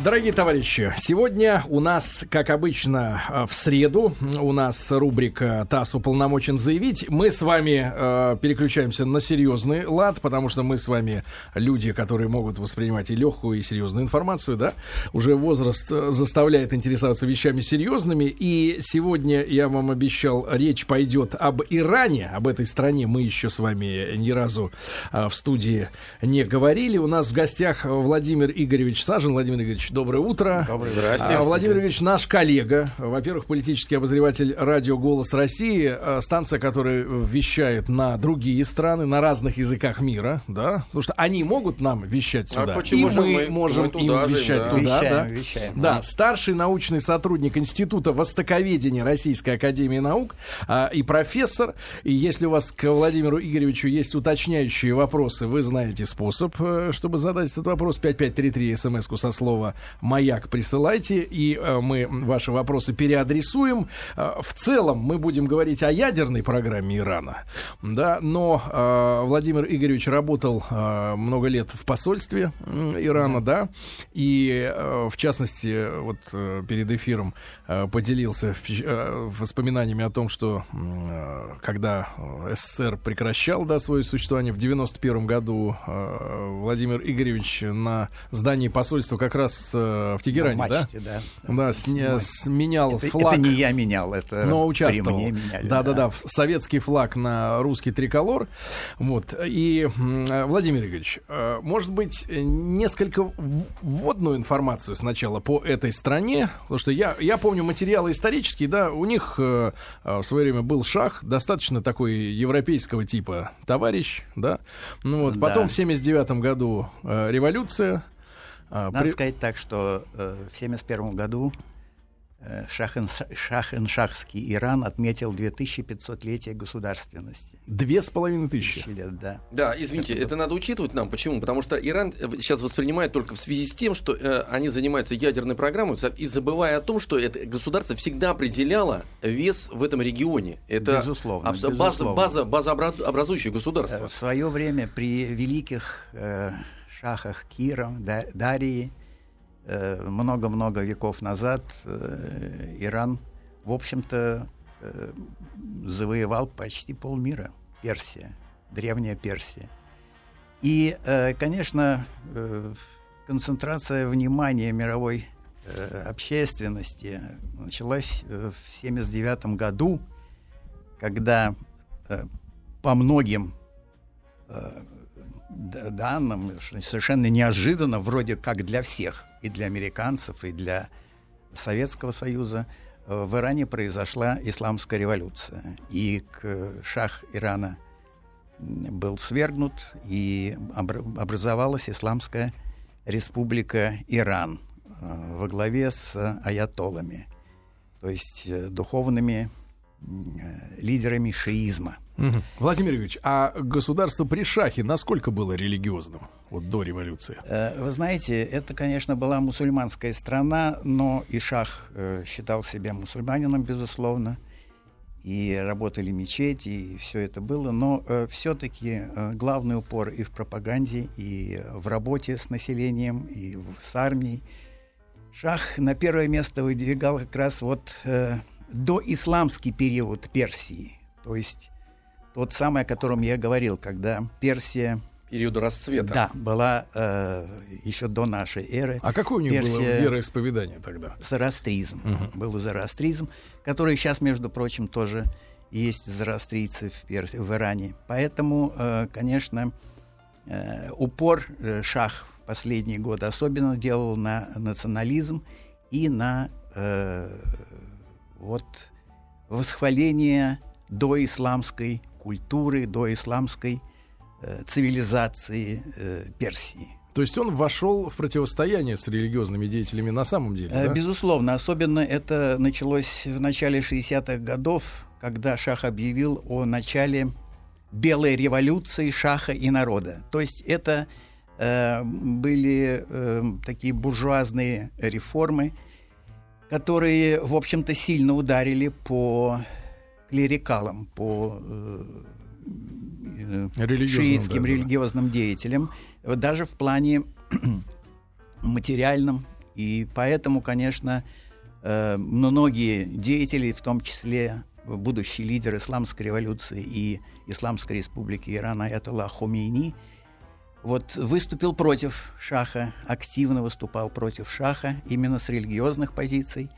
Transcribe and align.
Дорогие 0.00 0.32
товарищи, 0.32 0.92
сегодня 0.96 1.62
у 1.68 1.78
нас, 1.78 2.24
как 2.28 2.50
обычно, 2.50 3.22
э, 3.28 3.46
в 3.48 3.54
среду 3.54 4.12
у 4.40 4.50
нас 4.50 4.90
рубрика 4.90 5.68
«ТАСС 5.70 5.94
уполномочен 5.94 6.58
заявить». 6.58 7.08
Мы 7.08 7.30
с 7.30 7.40
вами 7.42 7.92
э, 7.94 8.36
переключаемся 8.42 9.04
на 9.04 9.20
серьезный 9.20 9.86
лад, 9.86 10.20
потому 10.20 10.48
что 10.48 10.64
мы 10.64 10.78
с 10.78 10.88
вами 10.88 11.22
люди, 11.54 11.92
которые 11.92 12.28
могут 12.28 12.58
воспринимать 12.58 13.10
и 13.10 13.14
легкую, 13.14 13.60
и 13.60 13.62
серьезную 13.62 14.02
информацию, 14.02 14.56
да? 14.56 14.72
Уже 15.12 15.36
возраст 15.36 15.86
э, 15.92 16.10
заставляет 16.10 16.72
интересоваться 16.72 17.24
вещами 17.24 17.60
серьезными. 17.60 18.24
И 18.24 18.78
сегодня, 18.80 19.44
я 19.44 19.68
вам 19.68 19.92
обещал, 19.92 20.44
речь 20.50 20.86
пойдет 20.86 21.36
об 21.38 21.62
Иране, 21.70 22.30
об 22.34 22.48
этой 22.48 22.66
стране 22.66 23.06
мы 23.06 23.22
еще 23.22 23.48
с 23.48 23.60
вами 23.60 24.16
ни 24.16 24.32
разу 24.32 24.72
э, 25.12 25.28
в 25.28 25.36
студии 25.36 25.88
не 26.20 26.42
говорили. 26.42 26.98
У 26.98 27.06
нас 27.06 27.28
в 27.28 27.32
гостях 27.32 27.84
Владимир 27.84 28.50
Игоревич 28.52 29.04
Сажин. 29.04 29.34
Владимир 29.34 29.60
Игоревич, 29.60 29.83
Ильич, 29.84 29.90
доброе 29.90 30.18
утро. 30.18 30.64
Доброе 30.66 30.92
Здравствуйте. 30.92 31.36
А, 31.36 31.42
Владимир 31.42 31.78
Ильич, 31.78 32.00
наш 32.00 32.26
коллега. 32.26 32.90
Во-первых, 32.98 33.46
политический 33.46 33.96
обозреватель 33.96 34.54
радио 34.56 34.96
«Голос 34.96 35.32
России», 35.32 35.86
а, 35.86 36.20
станция, 36.20 36.58
которая 36.58 37.02
вещает 37.02 37.88
на 37.88 38.16
другие 38.16 38.64
страны, 38.64 39.06
на 39.06 39.20
разных 39.20 39.58
языках 39.58 40.00
мира, 40.00 40.42
да, 40.48 40.84
потому 40.88 41.02
что 41.02 41.12
они 41.14 41.44
могут 41.44 41.80
нам 41.80 42.02
вещать 42.04 42.50
А 42.56 42.60
сюда, 42.60 42.74
почему 42.74 43.08
и 43.08 43.12
мы, 43.14 43.22
мы- 43.22 43.46
можем 43.50 43.84
мы 43.84 43.90
туда 43.90 44.24
им 44.24 44.28
же, 44.28 44.36
вещать 44.36 44.58
да. 44.58 44.70
туда, 44.70 44.80
Вещаем, 44.80 45.28
да. 45.28 45.34
вещаем. 45.34 45.72
Да, 45.80 46.02
старший 46.02 46.54
научный 46.54 47.00
сотрудник 47.00 47.56
Института 47.56 48.12
Востоковедения 48.12 49.04
Российской 49.04 49.50
Академии 49.56 49.98
Наук 49.98 50.34
а, 50.66 50.90
и 50.92 51.02
профессор. 51.02 51.74
И 52.02 52.12
если 52.12 52.46
у 52.46 52.50
вас 52.50 52.72
к 52.72 52.90
Владимиру 52.90 53.38
Игоревичу 53.38 53.88
есть 53.88 54.14
уточняющие 54.14 54.94
вопросы, 54.94 55.46
вы 55.46 55.62
знаете 55.62 56.06
способ, 56.06 56.54
э, 56.58 56.90
чтобы 56.92 57.18
задать 57.18 57.50
этот 57.52 57.66
вопрос. 57.66 57.98
5533 57.98 58.76
смс-ку 58.76 59.16
со 59.16 59.30
слова 59.30 59.63
«Маяк» 60.00 60.48
присылайте, 60.48 61.20
и 61.20 61.56
э, 61.56 61.80
мы 61.80 62.06
ваши 62.08 62.52
вопросы 62.52 62.92
переадресуем. 62.92 63.88
Э, 64.16 64.34
В 64.42 64.52
целом 64.52 64.98
мы 64.98 65.18
будем 65.18 65.46
говорить 65.46 65.82
о 65.82 65.90
ядерной 65.90 66.42
программе 66.42 66.98
Ирана, 66.98 67.44
да, 67.82 68.18
но 68.20 68.62
э, 68.66 69.22
Владимир 69.26 69.64
Игоревич 69.64 70.08
работал 70.08 70.62
много 70.70 71.48
лет 71.48 71.70
в 71.72 71.84
посольстве 71.84 72.52
Ирана, 72.66 73.40
да, 73.42 73.68
и 74.12 74.72
в 75.10 75.16
частности, 75.16 76.00
вот 76.00 76.18
перед 76.66 76.90
эфиром 76.90 77.34
поделился 77.90 78.54
воспоминаниями 79.38 80.04
о 80.04 80.10
том, 80.10 80.28
что 80.28 80.64
когда 81.62 82.08
СССР 82.52 82.98
прекращал 82.98 83.64
да, 83.64 83.78
свое 83.78 84.04
существование 84.04 84.52
в 84.52 84.58
91 84.58 85.26
году, 85.26 85.76
Владимир 85.86 87.00
Игоревич 87.04 87.62
на 87.62 88.08
здании 88.30 88.68
посольства 88.68 89.16
как 89.16 89.34
раз 89.34 89.53
э, 89.72 90.16
в 90.18 90.22
Тегеране, 90.22 90.56
На 90.56 90.68
да? 90.68 90.80
мачте, 90.80 91.00
да. 91.00 91.20
Да, 91.42 91.70
сня- 91.70 92.18
сменял 92.20 92.96
Это, 92.96 93.06
флаг. 93.08 93.34
это 93.34 93.40
не 93.42 93.50
я 93.50 93.72
менял, 93.72 94.12
это 94.14 94.44
Но 94.46 94.68
при 94.68 95.00
мне 95.00 95.30
меняли. 95.32 95.66
да, 95.68 95.82
да, 95.82 95.92
да, 95.92 96.10
советский 96.26 96.78
флаг 96.78 97.16
на 97.16 97.62
русский 97.62 97.92
триколор. 97.92 98.48
Вот. 98.98 99.34
И, 99.46 99.88
э, 100.30 100.44
Владимир 100.44 100.84
Игоревич, 100.84 101.20
э, 101.28 101.58
может 101.62 101.90
быть, 101.92 102.26
несколько 102.28 103.22
вводную 103.82 104.36
информацию 104.36 104.94
сначала 104.96 105.40
по 105.40 105.58
этой 105.64 105.92
стране, 105.92 106.50
потому 106.62 106.78
что 106.78 106.90
я, 106.90 107.16
я 107.20 107.38
помню 107.38 107.64
материалы 107.64 108.10
исторические, 108.12 108.68
да, 108.68 108.90
у 108.90 109.04
них 109.04 109.34
э, 109.38 109.72
в 110.04 110.22
свое 110.22 110.44
время 110.44 110.62
был 110.62 110.84
шах, 110.84 111.24
достаточно 111.24 111.82
такой 111.82 112.14
европейского 112.14 113.04
типа 113.04 113.52
товарищ, 113.66 114.22
да. 114.36 114.58
Ну 115.02 115.22
вот, 115.22 115.34
Да. 115.34 115.40
потом 115.40 115.68
в 115.68 115.72
79 115.72 116.30
году 116.40 116.88
э, 117.02 117.30
революция. 117.30 118.04
Э, 118.70 118.74
Надо 118.90 119.00
при- 119.02 119.10
сказать 119.10 119.38
так, 119.38 119.56
что 119.56 120.04
э, 120.14 120.36
в 120.50 120.54
1971 120.56 121.14
году 121.16 121.52
э, 122.40 122.66
Шахен- 122.68 123.08
Шахен-Шахский 123.34 124.52
Иран 124.52 124.84
отметил 124.84 125.32
2500-летие 125.32 126.52
государственности. 126.54 127.58
Две 127.66 128.02
с 128.02 128.10
половиной 128.10 128.48
тысячи. 128.50 128.86
Лет, 128.88 129.18
да. 129.18 129.40
Да, 129.50 129.74
извините, 129.78 130.12
это 130.14 130.36
надо 130.36 130.52
учитывать 130.54 130.92
нам. 130.92 131.08
Почему? 131.08 131.40
Потому 131.40 131.62
что 131.62 131.76
Иран 131.76 132.12
э, 132.18 132.28
сейчас 132.40 132.60
воспринимает 132.60 133.12
только 133.12 133.34
в 133.34 133.40
связи 133.40 133.66
с 133.66 133.74
тем, 133.74 133.94
что 133.94 134.14
э, 134.14 134.42
они 134.50 134.68
занимаются 134.68 135.14
ядерной 135.14 135.54
программой, 135.54 135.96
и 136.18 136.26
забывая 136.26 136.76
о 136.76 136.80
том, 136.82 137.00
что 137.00 137.18
это 137.18 137.46
государство 137.46 137.96
всегда 137.96 138.30
определяло 138.30 139.04
вес 139.22 139.70
в 139.72 139.82
этом 139.82 140.02
регионе. 140.02 140.58
Это 140.68 140.98
Безусловно, 140.98 141.48
абс- 141.48 141.62
база, 141.62 141.70
безусловно. 141.70 142.14
база, 142.14 142.44
базообразующее 142.44 143.50
Э, 143.50 143.54
государство. 143.54 144.08
В 144.08 144.12
свое 144.14 144.48
время 144.50 144.86
при 144.86 145.24
великих 145.24 146.06
э, 146.12 146.50
шахах 147.04 147.44
Кира, 147.50 147.94
Да- 147.98 148.24
Дарии, 148.32 148.90
э, 149.66 150.00
много-много 150.08 150.80
веков 150.80 151.20
назад 151.20 151.62
э, 151.84 152.76
Иран, 152.80 153.18
в 153.64 153.72
общем-то, 153.72 154.48
э, 154.80 155.12
завоевал 155.84 156.46
почти 156.46 156.94
полмира. 156.94 157.50
Персия, 157.82 158.34
древняя 158.70 159.14
Персия. 159.16 159.68
И, 160.62 160.96
конечно, 161.38 162.06
концентрация 163.26 164.08
внимания 164.08 164.72
мировой 164.72 165.28
общественности 166.06 167.20
началась 167.58 168.22
в 168.22 168.56
1979 168.80 169.56
году, 169.56 170.00
когда 170.98 171.54
по 172.80 172.94
многим 172.94 173.52
данным 175.54 176.58
совершенно 176.60 177.26
неожиданно, 177.26 178.00
вроде 178.00 178.36
как 178.36 178.64
для 178.64 178.82
всех, 178.82 179.24
и 179.42 179.48
для 179.48 179.66
американцев, 179.66 180.44
и 180.44 180.52
для 180.52 180.88
Советского 181.54 182.12
Союза, 182.12 182.66
э, 183.06 183.24
в 183.24 183.36
Иране 183.36 183.66
произошла 183.66 184.38
исламская 184.42 184.98
революция. 184.98 185.76
И 185.90 186.22
к 186.32 186.82
шах 186.82 187.24
Ирана 187.32 187.78
был 188.58 189.18
свергнут, 189.18 189.94
и 190.06 190.56
обр- 190.74 191.20
образовалась 191.20 191.88
Исламская 191.88 192.52
республика 193.04 193.98
Иран 194.08 194.60
э, 195.00 195.36
во 195.36 195.48
главе 195.48 195.90
с 195.90 196.40
аятолами, 196.44 197.28
то 198.00 198.08
есть 198.08 198.44
э, 198.46 198.68
духовными 198.68 199.50
э, 200.00 200.80
лидерами 200.80 201.30
шиизма. 201.30 201.98
Мгм. 202.16 202.42
Владимир 202.58 202.92
Юрьевич, 202.92 203.18
а 203.22 203.52
государство 203.58 204.24
при 204.24 204.44
шахе 204.44 204.84
насколько 204.84 205.30
было 205.30 205.52
религиозным 205.54 206.22
вот 206.50 206.68
до 206.70 206.82
революции? 206.82 207.36
Э, 207.46 207.82
Вы 207.82 207.90
знаете, 207.90 208.40
это, 208.42 208.72
конечно, 208.74 209.16
была 209.16 209.40
мусульманская 209.40 210.12
страна, 210.12 210.78
но 210.84 211.24
и 211.28 211.38
шах 211.40 211.90
э, 211.94 212.22
считал 212.26 212.62
себя 212.62 212.94
мусульманином, 212.94 213.62
безусловно, 213.62 214.38
и 215.24 215.54
работали 215.54 216.10
мечети, 216.10 216.68
и 216.68 216.96
все 216.98 217.20
это 217.20 217.40
было, 217.40 217.70
но 217.70 218.04
все-таки 218.28 219.04
главный 219.32 219.76
упор 219.76 220.10
и 220.10 220.22
в 220.22 220.30
пропаганде, 220.30 221.08
и 221.16 221.58
в 221.72 221.88
работе 221.88 222.36
с 222.36 222.50
населением, 222.50 223.26
и 223.30 223.56
с 223.82 223.96
армией. 223.96 224.42
Шах 225.32 225.78
на 225.78 225.94
первое 225.94 226.28
место 226.28 226.62
выдвигал 226.62 227.18
как 227.18 227.34
раз 227.34 227.62
вот 227.62 227.96
э, 228.04 228.36
доисламский 228.68 229.72
период 229.72 230.28
Персии, 230.30 230.92
то 231.24 231.34
есть 231.34 231.70
тот 232.34 232.52
самый, 232.52 232.82
о 232.82 232.84
котором 232.84 233.22
я 233.22 233.36
говорил, 233.36 233.76
когда 233.76 234.22
Персия 234.40 235.00
Периода 235.30 235.60
расцвета. 235.60 236.12
да, 236.12 236.30
была 236.34 236.86
э, 236.94 237.46
еще 237.84 238.08
до 238.08 238.26
нашей 238.26 238.64
эры. 238.70 239.00
А 239.02 239.12
какое 239.12 239.38
у 239.38 239.40
них 239.40 239.52
было 239.62 239.80
Персия- 239.80 240.00
вероисповедание 240.02 240.78
тогда? 240.80 241.16
Зороастризм. 241.20 242.00
Мгм. 242.04 242.30
Был 242.34 242.58
зороастризм, 242.58 243.28
который 243.64 243.96
сейчас, 243.96 244.20
между 244.20 244.50
прочим, 244.50 244.86
тоже 244.88 245.24
есть 245.70 246.06
зороастрийцы 246.06 246.90
в, 246.90 247.04
Перс- 247.08 247.34
в 247.34 247.52
Иране. 247.52 247.94
Поэтому, 248.06 248.72
э, 248.76 249.06
конечно, 249.12 249.72
э, 250.46 250.90
упор 250.92 251.46
э, 251.58 251.82
шах 251.82 252.26
в 252.42 252.46
последние 252.46 252.98
годы 252.98 253.26
особенно 253.26 253.76
делал 253.76 254.16
на 254.16 254.48
национализм 254.56 255.42
и 255.90 256.08
на 256.08 256.50
э, 256.74 257.28
вот 258.38 258.64
восхваление 259.48 260.58
доисламской 260.90 262.02
культуры, 262.24 262.86
доисламской 262.86 263.80
э, 264.42 264.62
цивилизации 264.66 265.82
э, 265.96 266.24
Персии. 266.38 266.88
То 267.14 267.22
есть 267.22 267.38
он 267.38 267.54
вошел 267.54 268.10
в 268.10 268.16
противостояние 268.16 268.96
с 268.96 269.06
религиозными 269.06 269.66
деятелями 269.66 270.10
на 270.10 270.24
самом 270.24 270.56
деле, 270.56 270.70
Э, 270.72 270.88
да? 270.88 270.92
Безусловно, 270.92 271.54
особенно 271.54 272.00
это 272.00 272.56
началось 272.58 273.26
в 273.26 273.40
начале 273.40 273.78
60-х 273.78 274.38
годов, 274.38 275.06
когда 275.20 275.56
Шах 275.56 275.84
объявил 275.84 276.42
о 276.48 276.64
начале 276.64 277.28
белой 277.92 278.36
революции 278.36 279.10
Шаха 279.10 279.52
и 279.52 279.70
народа. 279.70 280.22
То 280.32 280.40
есть 280.40 280.62
это 280.62 281.06
э, 281.58 282.02
были 282.02 283.04
э, 283.08 283.42
такие 283.64 283.92
буржуазные 283.92 284.90
реформы, 284.98 285.72
которые, 286.70 287.40
в 287.40 287.54
общем-то, 287.54 287.94
сильно 287.94 288.34
ударили 288.34 288.88
по 288.88 289.60
клерикалам, 290.34 291.06
по 291.14 291.60
э, 291.62 292.04
э, 293.38 293.68
Религиозным, 293.76 294.08
шиитским 294.08 294.56
да, 294.56 294.62
да. 294.62 294.68
религиозным 294.68 295.30
деятелям, 295.30 295.90
вот 296.24 296.40
даже 296.40 296.64
в 296.64 296.70
плане 296.70 297.22
материальном. 298.62 299.46
И 299.76 300.08
поэтому, 300.12 300.60
конечно, 300.60 301.22
э, 301.82 302.16
многие 302.16 303.04
деятели, 303.04 303.70
в 303.70 303.80
том 303.80 304.00
числе 304.00 304.64
будущий 304.84 305.44
лидер 305.44 305.76
исламской 305.76 306.26
революции 306.26 306.82
и 306.84 307.20
Исламской 307.46 307.98
республики 307.98 308.50
Иран 308.50 308.82
Аятолла 308.82 309.28
Хомейни, 309.28 309.94
вот 310.82 311.14
выступил 311.14 311.74
против 311.74 312.34
Шаха, 312.40 312.92
активно 313.06 313.62
выступал 313.62 314.10
против 314.10 314.50
Шаха 314.50 314.96
именно 315.06 315.38
с 315.38 315.48
религиозных 315.48 316.12
позиций 316.12 316.70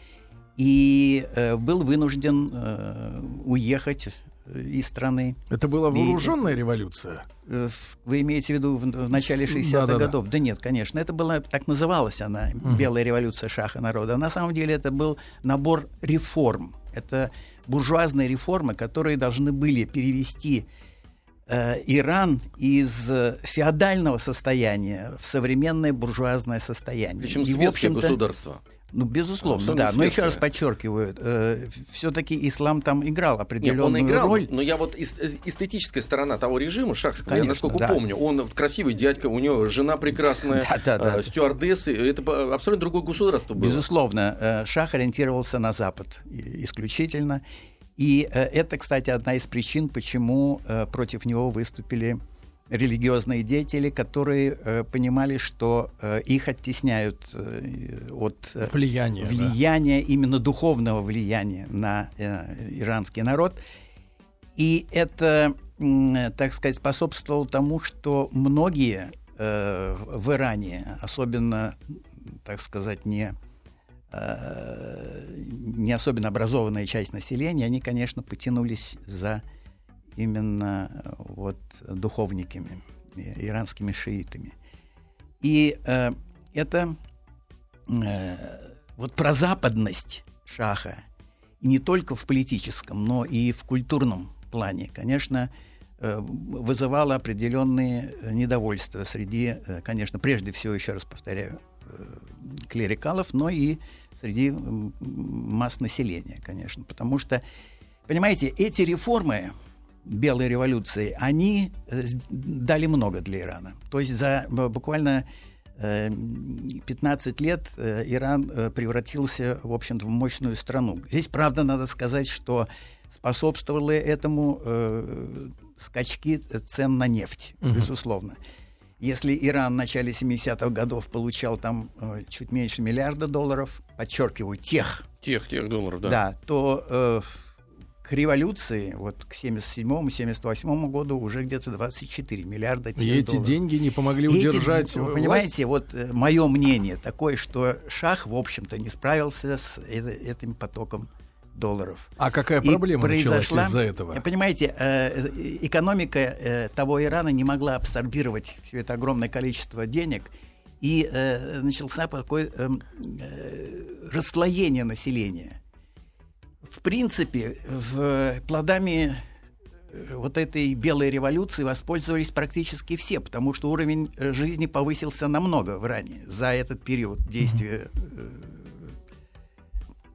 и 0.57 1.27
э, 1.35 1.57
был 1.57 1.83
вынужден 1.83 2.49
э, 2.53 3.21
уехать 3.45 4.09
э, 4.47 4.61
из 4.61 4.87
страны. 4.87 5.37
Это 5.51 5.69
была 5.69 5.91
вооруженная 5.91 6.55
и, 6.55 6.57
революция? 6.57 7.25
Э, 7.47 7.69
вы 8.05 8.23
имеете 8.23 8.55
в 8.55 8.57
виду 8.57 8.77
в, 8.77 8.83
в 8.83 9.11
начале 9.11 9.45
60-х 9.45 9.87
да, 9.87 9.99
да, 9.99 9.99
годов? 9.99 10.25
Да. 10.27 10.33
да 10.33 10.39
нет, 10.39 10.59
конечно. 10.61 10.99
Это 10.99 11.13
была, 11.13 11.41
так 11.41 11.67
называлась 11.67 12.23
она, 12.23 12.51
угу. 12.55 12.75
белая 12.75 13.05
революция 13.05 13.49
Шаха 13.49 13.81
народа. 13.81 14.17
На 14.17 14.31
самом 14.31 14.55
деле 14.55 14.75
это 14.75 14.91
был 14.91 15.19
набор 15.43 15.89
реформ. 16.01 16.75
Это 16.95 17.31
буржуазные 17.67 18.27
реформы, 18.27 18.75
которые 18.75 19.19
должны 19.19 19.53
были 19.53 19.85
перевести 19.85 20.65
э, 21.49 21.83
Иран 21.87 22.41
из 22.57 23.11
феодального 23.43 24.17
состояния 24.17 25.13
в 25.21 25.27
современное 25.27 25.93
буржуазное 25.93 26.61
состояние. 26.61 27.21
Причем 27.21 27.45
светское 27.45 27.91
государство. 27.91 28.63
Ну, 28.97 29.05
безусловно, 29.05 29.75
да. 29.75 29.91
Но 29.93 30.05
еще 30.05 30.23
раз 30.23 30.37
подчеркиваю, 30.37 31.15
э, 31.19 31.67
все-таки 31.93 32.49
ислам 32.49 32.81
там 32.81 33.07
играл 33.07 33.39
определенную 33.39 34.03
Нет, 34.03 34.03
он 34.03 34.11
играл, 34.11 34.29
роль. 34.29 34.49
Но 34.51 34.63
я 34.63 34.79
вот 34.79 34.97
эстетическая 34.97 36.03
сторона 36.03 36.39
того 36.39 36.57
режима 36.57 36.95
шахского, 36.95 37.29
Конечно, 37.29 37.45
я 37.45 37.49
насколько 37.51 37.77
да. 37.77 37.89
помню, 37.89 38.17
он 38.17 38.49
красивый 38.49 38.95
дядька, 38.95 39.27
у 39.27 39.39
него 39.39 39.67
жена 39.67 39.99
прекрасная, 39.99 40.65
да, 40.71 40.81
да, 40.83 40.99
да. 40.99 41.19
Э, 41.19 41.23
стюардессы, 41.23 41.95
это 41.95 42.55
абсолютно 42.55 42.81
другое 42.81 43.03
государство 43.03 43.53
было. 43.53 43.69
Безусловно, 43.69 44.39
э, 44.41 44.65
шах 44.65 44.95
ориентировался 44.95 45.59
на 45.59 45.75
Запад 45.75 46.23
исключительно. 46.31 47.43
И 47.99 48.27
э, 48.33 48.45
это, 48.45 48.79
кстати, 48.79 49.11
одна 49.11 49.35
из 49.35 49.47
причин, 49.47 49.91
почему 49.91 50.63
э, 50.67 50.87
против 50.87 51.27
него 51.27 51.51
выступили 51.51 52.19
религиозные 52.69 53.43
деятели, 53.43 53.91
которые 53.91 54.59
э, 54.65 54.85
понимали, 54.85 55.37
что 55.37 55.91
э, 56.01 56.21
их 56.23 56.49
оттесняют 56.49 57.31
э, 57.33 58.09
от 58.11 58.51
э, 58.55 58.67
влияния, 58.73 59.25
влияния 59.25 60.01
да. 60.01 60.13
именно 60.13 60.39
духовного 60.39 61.01
влияния 61.03 61.67
на 61.71 62.11
э, 62.19 62.69
иранский 62.71 63.23
народ. 63.23 63.55
И 64.57 64.87
это, 64.91 65.55
э, 65.79 66.31
так 66.37 66.53
сказать, 66.53 66.77
способствовало 66.77 67.47
тому, 67.47 67.79
что 67.79 68.29
многие 68.33 69.13
э, 69.39 69.97
в 70.07 70.33
Иране, 70.33 70.99
особенно, 71.01 71.77
так 72.45 72.61
сказать, 72.61 73.07
не 73.07 73.33
э, 74.11 75.35
не 75.77 75.93
особенно 75.93 76.29
образованная 76.29 76.87
часть 76.87 77.13
населения, 77.13 77.67
они, 77.67 77.81
конечно, 77.81 78.23
потянулись 78.23 78.97
за 79.07 79.43
именно 80.17 81.05
вот 81.37 81.57
духовниками, 81.87 82.83
иранскими 83.15 83.93
шиитами. 83.93 84.53
И 85.43 85.79
э, 85.85 86.13
это 86.55 86.97
э, 87.89 88.37
вот 88.97 89.13
прозападность 89.13 90.25
шаха 90.45 90.97
не 91.61 91.79
только 91.79 92.17
в 92.17 92.27
политическом, 92.27 93.05
но 93.05 93.25
и 93.25 93.53
в 93.53 93.65
культурном 93.65 94.33
плане, 94.51 94.91
конечно, 94.93 95.51
э, 95.99 96.19
вызывало 96.19 97.15
определенные 97.15 98.15
недовольства 98.33 99.05
среди, 99.05 99.57
э, 99.67 99.81
конечно, 99.83 100.19
прежде 100.19 100.53
всего, 100.53 100.75
еще 100.75 100.95
раз 100.95 101.05
повторяю, 101.05 101.61
клерикалов, 102.69 103.33
но 103.33 103.49
и 103.49 103.79
среди 104.21 104.51
масс 104.51 105.79
населения, 105.79 106.37
конечно. 106.43 106.83
Потому 106.83 107.19
что, 107.19 107.43
понимаете, 108.09 108.49
эти 108.49 108.83
реформы, 108.83 109.53
белой 110.07 110.49
революции, 110.49 111.15
они 111.19 111.73
э, 111.89 112.03
дали 112.31 112.87
много 112.87 113.21
для 113.21 113.41
Ирана. 113.41 113.75
То 113.91 114.01
есть 114.01 114.13
за 114.13 114.47
буквально 114.49 115.27
15 115.79 117.41
э, 117.41 117.45
лет 117.45 117.69
э, 117.77 118.05
Иран 118.07 118.73
превратился, 118.73 119.61
в 119.63 119.73
общем-то, 119.73 120.07
в 120.07 120.09
мощную 120.09 120.57
страну. 120.57 121.03
Здесь, 121.11 121.27
правда, 121.29 121.65
надо 121.65 121.87
сказать, 121.87 122.29
что 122.29 122.69
способствовали 123.15 123.97
этому 123.97 124.61
скачки 125.81 126.39
цен 126.39 126.99
на 126.99 127.09
нефть, 127.09 127.55
угу. 127.61 127.73
безусловно. 127.73 128.37
Если 128.99 129.39
Иран 129.43 129.75
в 129.75 129.77
начале 129.77 130.13
70-х 130.13 130.71
годов 130.71 131.09
получал 131.09 131.59
там 131.59 131.91
чуть 132.29 132.53
меньше 132.53 132.81
миллиарда 132.81 133.27
долларов, 133.27 133.83
подчеркиваю, 133.97 134.57
тех. 134.57 135.05
Тех, 135.21 135.49
тех 135.49 135.69
долларов, 135.69 136.01
да. 136.01 136.09
Да, 136.09 136.39
то 136.47 137.23
к 138.07 138.13
революции, 138.13 138.95
вот 138.97 139.25
к 139.25 139.35
77-78 139.35 140.89
году 140.91 141.19
уже 141.19 141.43
где-то 141.43 141.73
24 141.73 142.45
миллиарда 142.45 142.91
И 142.91 143.11
эти 143.11 143.27
долларов. 143.27 143.47
деньги 143.47 143.77
не 143.77 143.91
помогли 143.91 144.29
удержать 144.29 144.91
эти, 144.91 144.99
Вы 144.99 145.13
понимаете, 145.13 145.67
вот 145.67 145.93
э, 145.93 146.13
мое 146.13 146.47
мнение 146.47 146.97
такое, 146.97 147.37
что 147.37 147.79
Шах, 147.89 148.29
в 148.29 148.35
общем-то, 148.35 148.79
не 148.79 148.89
справился 148.91 149.59
с 149.59 149.79
э 149.89 150.17
этим 150.25 150.55
потоком 150.55 151.09
долларов. 151.55 152.09
А 152.17 152.31
какая 152.31 152.61
проблема 152.61 153.07
и 153.07 153.07
произошла, 153.07 153.65
из-за 153.65 153.81
этого? 153.81 154.15
Понимаете, 154.21 154.75
э, 154.79 155.29
экономика 155.63 156.19
э, 156.19 156.69
того 156.69 157.03
Ирана 157.03 157.31
не 157.31 157.43
могла 157.43 157.75
абсорбировать 157.75 158.61
все 158.63 158.81
это 158.81 158.95
огромное 158.95 159.29
количество 159.29 159.85
денег, 159.87 160.31
и 160.81 161.09
э, 161.11 161.61
начался 161.61 162.07
такое 162.07 162.53
э, 162.57 162.69
э, 163.19 164.09
расслоение 164.13 164.85
населения 164.85 165.61
в 166.71 166.81
принципе, 166.81 167.57
в, 167.67 168.41
плодами 168.47 169.17
э, 169.93 170.17
вот 170.17 170.37
этой 170.39 170.75
белой 170.75 171.11
революции 171.11 171.63
воспользовались 171.63 172.31
практически 172.31 172.97
все, 172.97 173.21
потому 173.21 173.55
что 173.55 173.71
уровень 173.71 174.13
э, 174.17 174.33
жизни 174.33 174.67
повысился 174.67 175.29
намного 175.29 175.79
в 175.79 175.85
ранее 175.85 176.25
за 176.27 176.47
этот 176.47 176.83
период 176.83 177.21
действия 177.29 177.91
э, 177.95 178.29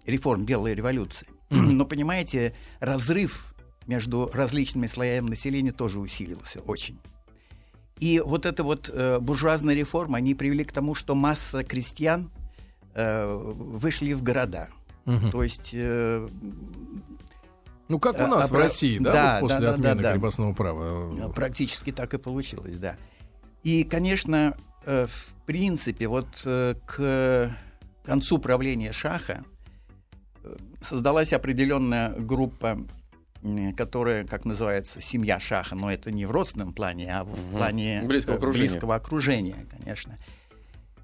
реформ 0.06 0.46
белой 0.46 0.76
революции. 0.76 1.28
Но 1.50 1.86
понимаете, 1.86 2.56
разрыв 2.80 3.54
между 3.86 4.30
различными 4.34 4.88
слоями 4.88 5.30
населения 5.30 5.74
тоже 5.74 6.00
усилился 6.00 6.62
очень. 6.62 7.00
И 8.00 8.20
вот 8.20 8.46
эта 8.46 8.64
вот 8.64 8.90
э, 8.92 9.20
буржуазная 9.20 9.76
реформа, 9.76 10.18
они 10.18 10.34
привели 10.34 10.64
к 10.64 10.72
тому, 10.72 10.96
что 10.96 11.14
масса 11.14 11.64
крестьян 11.64 12.32
э, 12.94 13.28
вышли 13.28 14.14
в 14.14 14.24
города– 14.24 14.70
Угу. 15.06 15.32
То 15.32 15.44
есть... 15.44 15.72
Э, 15.74 16.28
ну, 17.88 18.00
как 18.00 18.16
у 18.16 18.28
нас 18.28 18.50
а, 18.50 18.54
в 18.54 18.58
России, 18.58 19.00
да, 19.00 19.12
да 19.12 19.40
вот 19.42 19.50
после 19.50 19.66
да, 19.66 19.74
отмены 19.74 20.02
да, 20.02 20.14
крепостного 20.14 20.54
права. 20.54 21.14
Э, 21.14 21.34
практически 21.34 21.92
так 21.92 22.14
и 22.14 22.18
получилось, 22.18 22.78
да. 22.78 22.96
И, 23.64 23.84
конечно, 23.84 24.56
э, 24.86 25.08
в 25.08 25.46
принципе, 25.46 26.08
вот 26.08 26.28
э, 26.46 26.76
к 26.86 27.56
концу 28.04 28.40
правления 28.40 28.94
Шаха 28.94 29.44
э, 30.44 30.56
создалась 30.82 31.34
определенная 31.34 32.12
группа 32.18 32.80
которая, 33.76 34.24
как 34.24 34.46
называется, 34.46 35.02
семья 35.02 35.40
Шаха, 35.40 35.76
но 35.76 35.92
это 35.92 36.12
не 36.12 36.28
в 36.28 36.32
родственном 36.32 36.74
плане, 36.74 37.12
а 37.12 37.24
в 37.24 37.32
угу. 37.32 37.58
плане 37.58 38.04
близкого 38.04 38.38
окружения. 38.38 38.70
близкого 38.70 38.96
окружения, 38.96 39.66
конечно. 39.68 40.18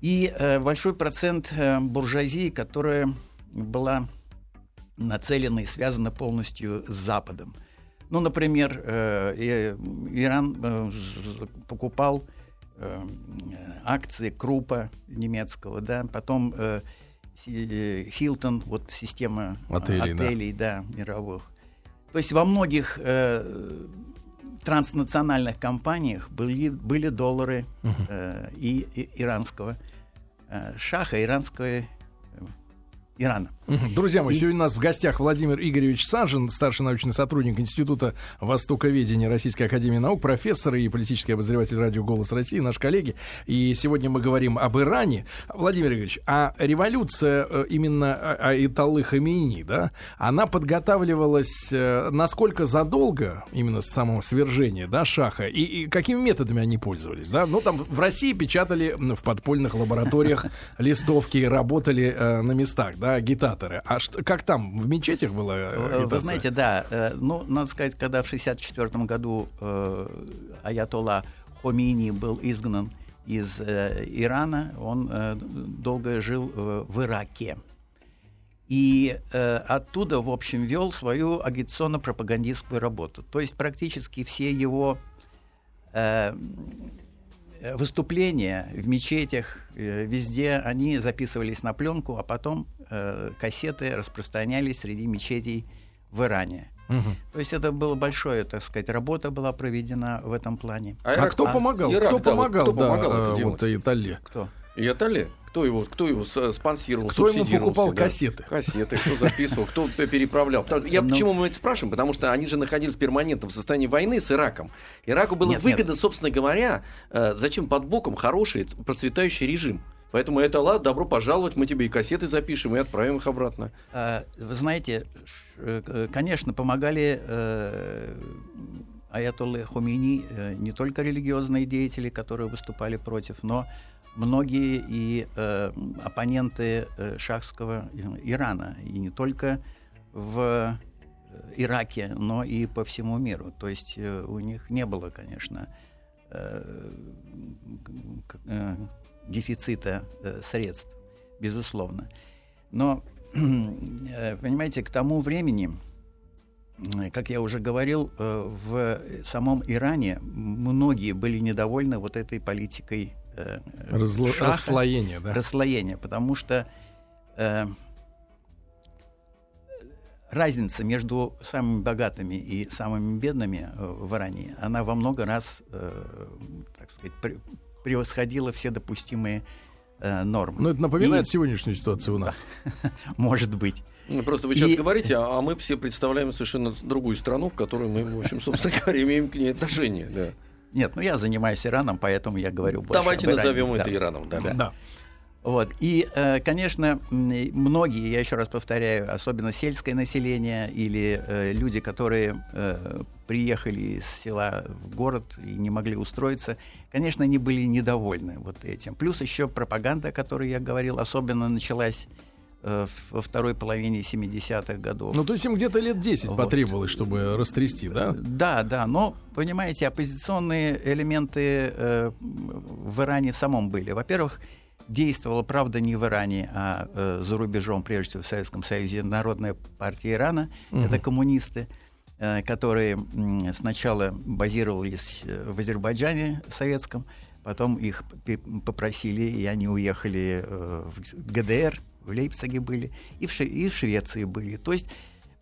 И 0.02 0.32
э, 0.38 0.60
большой 0.60 0.96
процент 0.96 1.52
э, 1.52 1.80
буржуазии, 1.80 2.50
которая 2.50 3.12
была 3.58 4.08
нацелена 4.98 5.62
и 5.62 5.66
связана 5.66 6.12
полностью 6.12 6.84
с 6.88 6.96
Западом. 6.96 7.56
Ну, 8.10 8.20
например, 8.22 8.82
э, 8.86 9.76
Иран 10.12 10.58
э, 10.64 10.92
покупал 11.68 12.24
э, 12.78 13.02
акции 13.84 14.30
Крупа 14.30 14.90
немецкого, 15.08 15.82
да, 15.82 16.06
потом 16.12 16.54
Хилтон, 17.46 18.64
вот 18.66 18.90
система 18.90 19.58
отелей, 19.70 20.14
отелей 20.14 20.54
да. 20.54 20.84
да, 20.88 20.98
мировых. 20.98 21.52
То 22.12 22.18
есть 22.18 22.32
во 22.32 22.46
многих 22.46 22.98
э, 23.02 23.86
транснациональных 24.64 25.60
компаниях 25.60 26.30
были, 26.32 26.70
были 26.70 27.10
доллары 27.10 27.66
э, 28.10 28.50
и, 28.56 28.88
и 28.96 29.10
иранского 29.22 29.78
э, 30.50 30.74
шаха, 30.78 31.22
иранской 31.24 31.88
Ирана. 33.18 33.50
Друзья 33.68 34.24
мои, 34.24 34.34
и... 34.34 34.40
сегодня 34.40 34.56
у 34.56 34.64
нас 34.64 34.76
в 34.76 34.80
гостях 34.80 35.20
Владимир 35.20 35.60
Игоревич 35.60 36.06
Сажин, 36.06 36.50
старший 36.50 36.86
научный 36.86 37.12
сотрудник 37.12 37.60
Института 37.60 38.14
Востоковедения 38.40 39.28
Российской 39.28 39.64
Академии 39.64 39.98
Наук, 39.98 40.22
профессор 40.22 40.76
и 40.76 40.88
политический 40.88 41.34
обозреватель 41.34 41.78
радио 41.78 42.02
«Голос 42.02 42.32
России», 42.32 42.60
наш 42.60 42.80
коллеги. 42.80 43.16
И 43.46 43.74
сегодня 43.74 44.10
мы 44.10 44.22
говорим 44.22 44.58
об 44.58 44.78
Иране. 44.78 45.26
Владимир 45.54 45.88
Игоревич, 45.88 46.20
а 46.26 46.54
революция 46.58 47.46
э, 47.50 47.66
именно 47.70 48.36
Айталы 48.36 49.04
Хамини, 49.04 49.64
да, 49.64 49.92
она 50.18 50.48
подготавливалась 50.48 51.68
э, 51.72 52.10
насколько 52.10 52.66
задолго, 52.66 53.44
именно 53.52 53.82
с 53.82 53.88
самого 53.88 54.22
свержения, 54.22 54.88
да, 54.88 55.04
Шаха, 55.04 55.46
и, 55.46 55.62
и 55.62 55.88
какими 55.88 56.22
методами 56.22 56.62
они 56.62 56.78
пользовались, 56.78 57.28
да? 57.28 57.46
Ну, 57.46 57.60
там 57.60 57.84
в 57.84 58.00
России 58.00 58.32
печатали 58.32 58.96
в 58.98 59.24
подпольных 59.24 59.76
лабораториях 59.76 60.46
листовки, 60.78 61.44
работали 61.44 62.16
э, 62.18 62.42
на 62.42 62.54
местах, 62.54 62.96
да, 62.98 63.07
агитаторы. 63.16 63.82
А 63.86 64.00
что, 64.00 64.24
как 64.24 64.44
там, 64.44 64.78
в 64.78 64.88
мечетях 64.88 65.32
было 65.32 65.52
э, 65.52 65.68
агитация? 65.68 66.08
Вы 66.08 66.20
знаете, 66.20 66.50
да. 66.52 66.86
Э, 66.90 67.14
ну, 67.16 67.44
надо 67.48 67.68
сказать, 67.68 67.96
когда 67.96 68.22
в 68.22 68.26
1964 68.26 69.06
году 69.06 69.48
э, 69.60 70.08
Аятолла 70.64 71.24
Хомини 71.62 72.12
был 72.12 72.40
изгнан 72.42 72.92
из 73.26 73.60
э, 73.60 74.04
Ирана, 74.08 74.74
он 74.80 75.10
э, 75.12 75.36
долго 75.36 76.22
жил 76.22 76.52
э, 76.56 76.86
в 76.88 77.02
Ираке. 77.02 77.58
И 78.68 79.20
э, 79.32 79.58
оттуда, 79.58 80.22
в 80.22 80.30
общем, 80.30 80.64
вел 80.64 80.92
свою 80.92 81.42
агитационно-пропагандистскую 81.42 82.80
работу. 82.80 83.24
То 83.24 83.40
есть 83.40 83.56
практически 83.56 84.24
все 84.24 84.52
его 84.52 84.98
Э, 85.98 86.34
выступления 87.76 88.70
в 88.74 88.88
мечетях, 88.88 89.60
э, 89.76 90.06
везде 90.06 90.54
они 90.54 90.98
записывались 90.98 91.64
на 91.64 91.74
пленку, 91.74 92.18
а 92.18 92.24
потом 92.24 92.68
э, 92.90 93.32
кассеты 93.40 93.96
распространялись 93.96 94.80
среди 94.80 95.08
мечетей 95.08 95.66
в 96.12 96.24
Иране. 96.24 96.70
Угу. 96.90 97.16
То 97.34 97.40
есть 97.40 97.54
это 97.54 97.72
была 97.72 97.96
большая, 97.96 98.46
так 98.46 98.64
сказать, 98.64 98.90
работа 98.90 99.30
была 99.30 99.52
проведена 99.52 100.22
в 100.24 100.32
этом 100.32 100.58
плане. 100.58 100.96
А, 101.04 101.12
а 101.12 101.28
кто 101.28 101.46
помогал? 101.46 101.92
Ирак, 101.92 102.08
кто 102.08 102.20
да, 102.20 102.32
помогал? 102.32 102.66
Вот, 102.66 102.72
кто 102.74 102.82
да, 102.82 102.88
помогал 102.88 103.12
да, 103.12 103.34
это 103.34 103.48
вот 103.48 103.64
Италии? 103.64 104.20
Кто? 104.24 104.50
И 104.78 104.88
Италия? 104.88 105.28
Кто 105.48 105.66
его, 105.66 105.82
кто 105.82 106.08
его 106.08 106.24
спонсировал, 106.24 107.08
Кто 107.08 107.30
ему 107.30 107.44
покупал 107.44 107.88
всегда? 107.88 108.04
кассеты? 108.04 108.44
Кассеты, 108.44 108.98
кто 108.98 109.16
записывал, 109.16 109.66
кто 109.66 109.88
переправлял. 109.88 110.64
Я 110.86 111.02
ну, 111.02 111.10
почему 111.10 111.34
мы 111.34 111.48
это 111.48 111.56
спрашиваем? 111.56 111.90
Потому 111.90 112.14
что 112.14 112.32
они 112.32 112.46
же 112.46 112.58
находились 112.58 112.96
перманентно 112.96 113.50
в 113.50 113.52
состоянии 113.52 113.88
войны 113.88 114.22
с 114.22 114.32
Ираком. 114.32 114.70
Ираку 115.08 115.36
было 115.36 115.52
нет, 115.52 115.64
выгодно, 115.64 115.94
нет. 115.94 116.00
собственно 116.00 116.30
говоря, 116.30 116.84
э, 117.10 117.34
зачем 117.36 117.66
под 117.68 117.86
боком 117.86 118.16
хороший 118.16 118.68
процветающий 118.86 119.48
режим. 119.48 119.82
Поэтому 120.12 120.40
это 120.40 120.62
ладно, 120.62 120.84
добро 120.84 121.06
пожаловать, 121.06 121.56
мы 121.56 121.66
тебе 121.66 121.88
и 121.88 121.90
кассеты 121.90 122.28
запишем 122.28 122.76
и 122.76 122.80
отправим 122.80 123.18
их 123.18 123.26
обратно. 123.26 123.72
А, 123.92 124.26
вы 124.38 124.54
знаете, 124.54 125.08
э, 125.58 126.08
конечно, 126.14 126.54
помогали 126.54 127.20
э, 127.20 128.14
Аятоллы 129.10 129.64
Хумини 129.64 130.24
не 130.60 130.72
только 130.72 131.02
религиозные 131.02 131.66
деятели, 131.66 132.10
которые 132.10 132.48
выступали 132.48 132.98
против, 132.98 133.38
но 133.42 133.66
многие 134.18 134.84
и 134.88 135.28
э, 135.36 135.72
оппоненты 136.04 136.88
э, 136.98 137.18
шахского 137.18 137.90
Ирана, 138.24 138.76
и 138.84 138.98
не 139.00 139.10
только 139.10 139.62
в 140.14 140.78
Ираке, 141.56 142.14
но 142.16 142.44
и 142.44 142.66
по 142.66 142.84
всему 142.84 143.18
миру. 143.18 143.54
То 143.60 143.68
есть 143.68 143.94
э, 143.98 144.24
у 144.28 144.40
них 144.40 144.70
не 144.70 144.86
было, 144.86 145.10
конечно, 145.10 145.68
э, 146.32 146.92
э, 148.46 148.76
дефицита 149.28 150.04
э, 150.24 150.42
средств, 150.44 150.94
безусловно. 151.40 152.10
Но, 152.72 153.04
э, 153.34 154.38
понимаете, 154.38 154.84
к 154.84 154.90
тому 154.90 155.22
времени, 155.22 155.70
как 157.12 157.30
я 157.30 157.42
уже 157.42 157.60
говорил, 157.60 158.12
э, 158.18 158.52
в 158.66 159.00
самом 159.24 159.64
Иране 159.68 160.20
многие 160.22 161.14
были 161.14 161.40
недовольны 161.40 161.98
вот 161.98 162.18
этой 162.18 162.40
политикой 162.40 163.14
э, 163.38 163.60
Разло... 163.90 164.30
шаха, 164.30 164.46
расслоение, 164.48 165.20
да? 165.20 165.34
Расслоение, 165.34 165.98
потому 165.98 166.36
что 166.36 166.68
э, 167.38 167.66
разница 170.30 170.84
между 170.84 171.36
самыми 171.42 171.82
богатыми 171.82 172.36
и 172.36 172.70
самыми 172.70 173.18
бедными 173.20 173.70
э, 173.74 173.96
в 174.00 174.16
Иране, 174.16 174.56
она 174.60 174.84
во 174.84 174.96
много 174.96 175.26
раз, 175.26 175.60
э, 175.72 176.26
так 176.78 176.92
сказать, 176.92 177.14
превосходила 177.84 178.52
все 178.52 178.70
допустимые 178.70 179.44
э, 180.00 180.24
нормы. 180.24 180.62
Ну, 180.62 180.70
это 180.70 180.82
напоминает 180.82 181.26
и... 181.28 181.30
сегодняшнюю 181.30 181.76
ситуацию 181.76 182.16
у 182.16 182.18
нас. 182.18 182.46
Может 183.18 183.56
быть. 183.56 183.84
Ну, 184.10 184.24
просто 184.24 184.48
вы 184.48 184.56
сейчас 184.56 184.70
и... 184.70 184.76
говорите, 184.76 185.16
а, 185.16 185.38
а 185.38 185.42
мы 185.42 185.56
все 185.56 185.78
представляем 185.78 186.32
совершенно 186.32 186.74
другую 186.82 187.16
страну, 187.16 187.50
в 187.50 187.54
которой 187.54 187.90
мы, 187.90 188.04
в 188.04 188.20
общем, 188.20 188.42
собственно 188.42 188.74
говоря, 188.86 189.04
имеем 189.04 189.30
к 189.30 189.36
ней 189.36 189.52
отношение. 189.52 190.08
Да. 190.08 190.30
Нет, 190.78 190.96
ну 190.96 191.02
я 191.02 191.18
занимаюсь 191.18 191.66
Ираном, 191.66 191.98
поэтому 191.98 192.38
я 192.38 192.52
говорю 192.52 192.82
больше 192.82 192.94
Давайте 192.94 193.28
назовем 193.28 193.74
это 193.74 193.86
да. 193.86 193.92
Ираном. 193.92 194.30
Да. 194.30 194.40
Да. 194.40 194.54
да. 194.54 194.74
Вот. 195.42 195.70
И, 195.80 196.08
э, 196.14 196.40
конечно, 196.40 197.00
многие, 197.10 198.12
я 198.12 198.20
еще 198.20 198.36
раз 198.36 198.48
повторяю, 198.48 199.12
особенно 199.12 199.52
сельское 199.52 199.96
население 199.96 200.70
или 200.70 201.24
э, 201.26 201.54
люди, 201.54 201.80
которые 201.80 202.44
э, 202.54 203.02
приехали 203.26 203.80
из 203.80 204.06
села 204.06 204.66
в 204.68 204.96
город 204.96 205.40
и 205.44 205.50
не 205.50 205.72
могли 205.72 205.96
устроиться, 205.96 206.58
конечно, 206.92 207.24
они 207.24 207.40
были 207.40 207.64
недовольны 207.64 208.38
вот 208.38 208.64
этим. 208.64 208.94
Плюс 208.94 209.20
еще 209.22 209.48
пропаганда, 209.48 210.10
о 210.10 210.12
которой 210.12 210.50
я 210.50 210.60
говорил, 210.60 211.00
особенно 211.00 211.50
началась 211.50 212.08
во 212.64 213.22
второй 213.22 213.56
половине 213.56 214.02
70-х 214.02 214.74
годов. 214.74 215.16
Ну, 215.16 215.24
то 215.24 215.34
есть 215.34 215.46
им 215.46 215.56
где-то 215.56 215.80
лет 215.80 216.00
10 216.00 216.26
вот. 216.26 216.38
потребовалось, 216.38 216.92
чтобы 216.92 217.38
растрясти, 217.38 217.88
да? 217.88 218.16
Да, 218.18 218.64
да, 218.64 218.88
но, 218.88 219.16
понимаете, 219.36 219.88
оппозиционные 219.88 220.82
элементы 220.84 221.72
э, 221.74 222.12
в 222.20 223.02
Иране 223.02 223.32
в 223.32 223.38
самом 223.38 223.70
были. 223.70 223.92
Во-первых, 223.92 224.42
действовала, 224.88 225.44
правда, 225.44 225.80
не 225.80 225.96
в 225.96 226.06
Иране, 226.06 226.50
а 226.54 226.90
э, 226.94 227.24
за 227.24 227.38
рубежом, 227.38 227.84
прежде 227.84 228.10
всего 228.10 228.24
в 228.24 228.28
Советском 228.28 228.64
Союзе, 228.64 229.04
Народная 229.04 229.56
партия 229.78 230.14
Ирана. 230.14 230.50
Угу. 230.72 230.82
Это 230.82 231.00
коммунисты, 231.00 231.68
э, 232.20 232.42
которые 232.42 232.98
э, 232.98 233.54
сначала 233.54 234.12
базировались 234.12 235.22
э, 235.24 235.50
в 235.50 235.60
Азербайджане 235.60 236.42
советском, 236.50 237.06
потом 237.44 237.76
их 237.76 238.04
попросили, 238.66 239.24
и 239.24 239.46
они 239.46 239.68
уехали 239.68 240.44
э, 240.46 240.84
в 240.96 241.32
ГДР, 241.32 241.80
в 242.08 242.12
Лейпциге 242.12 242.60
были, 242.60 242.92
и 243.20 243.28
в, 243.28 243.32
Ше- 243.32 243.44
и 243.44 243.70
в 243.70 243.76
Швеции 243.76 244.24
были. 244.24 244.58
То 244.58 244.74
есть, 244.74 244.88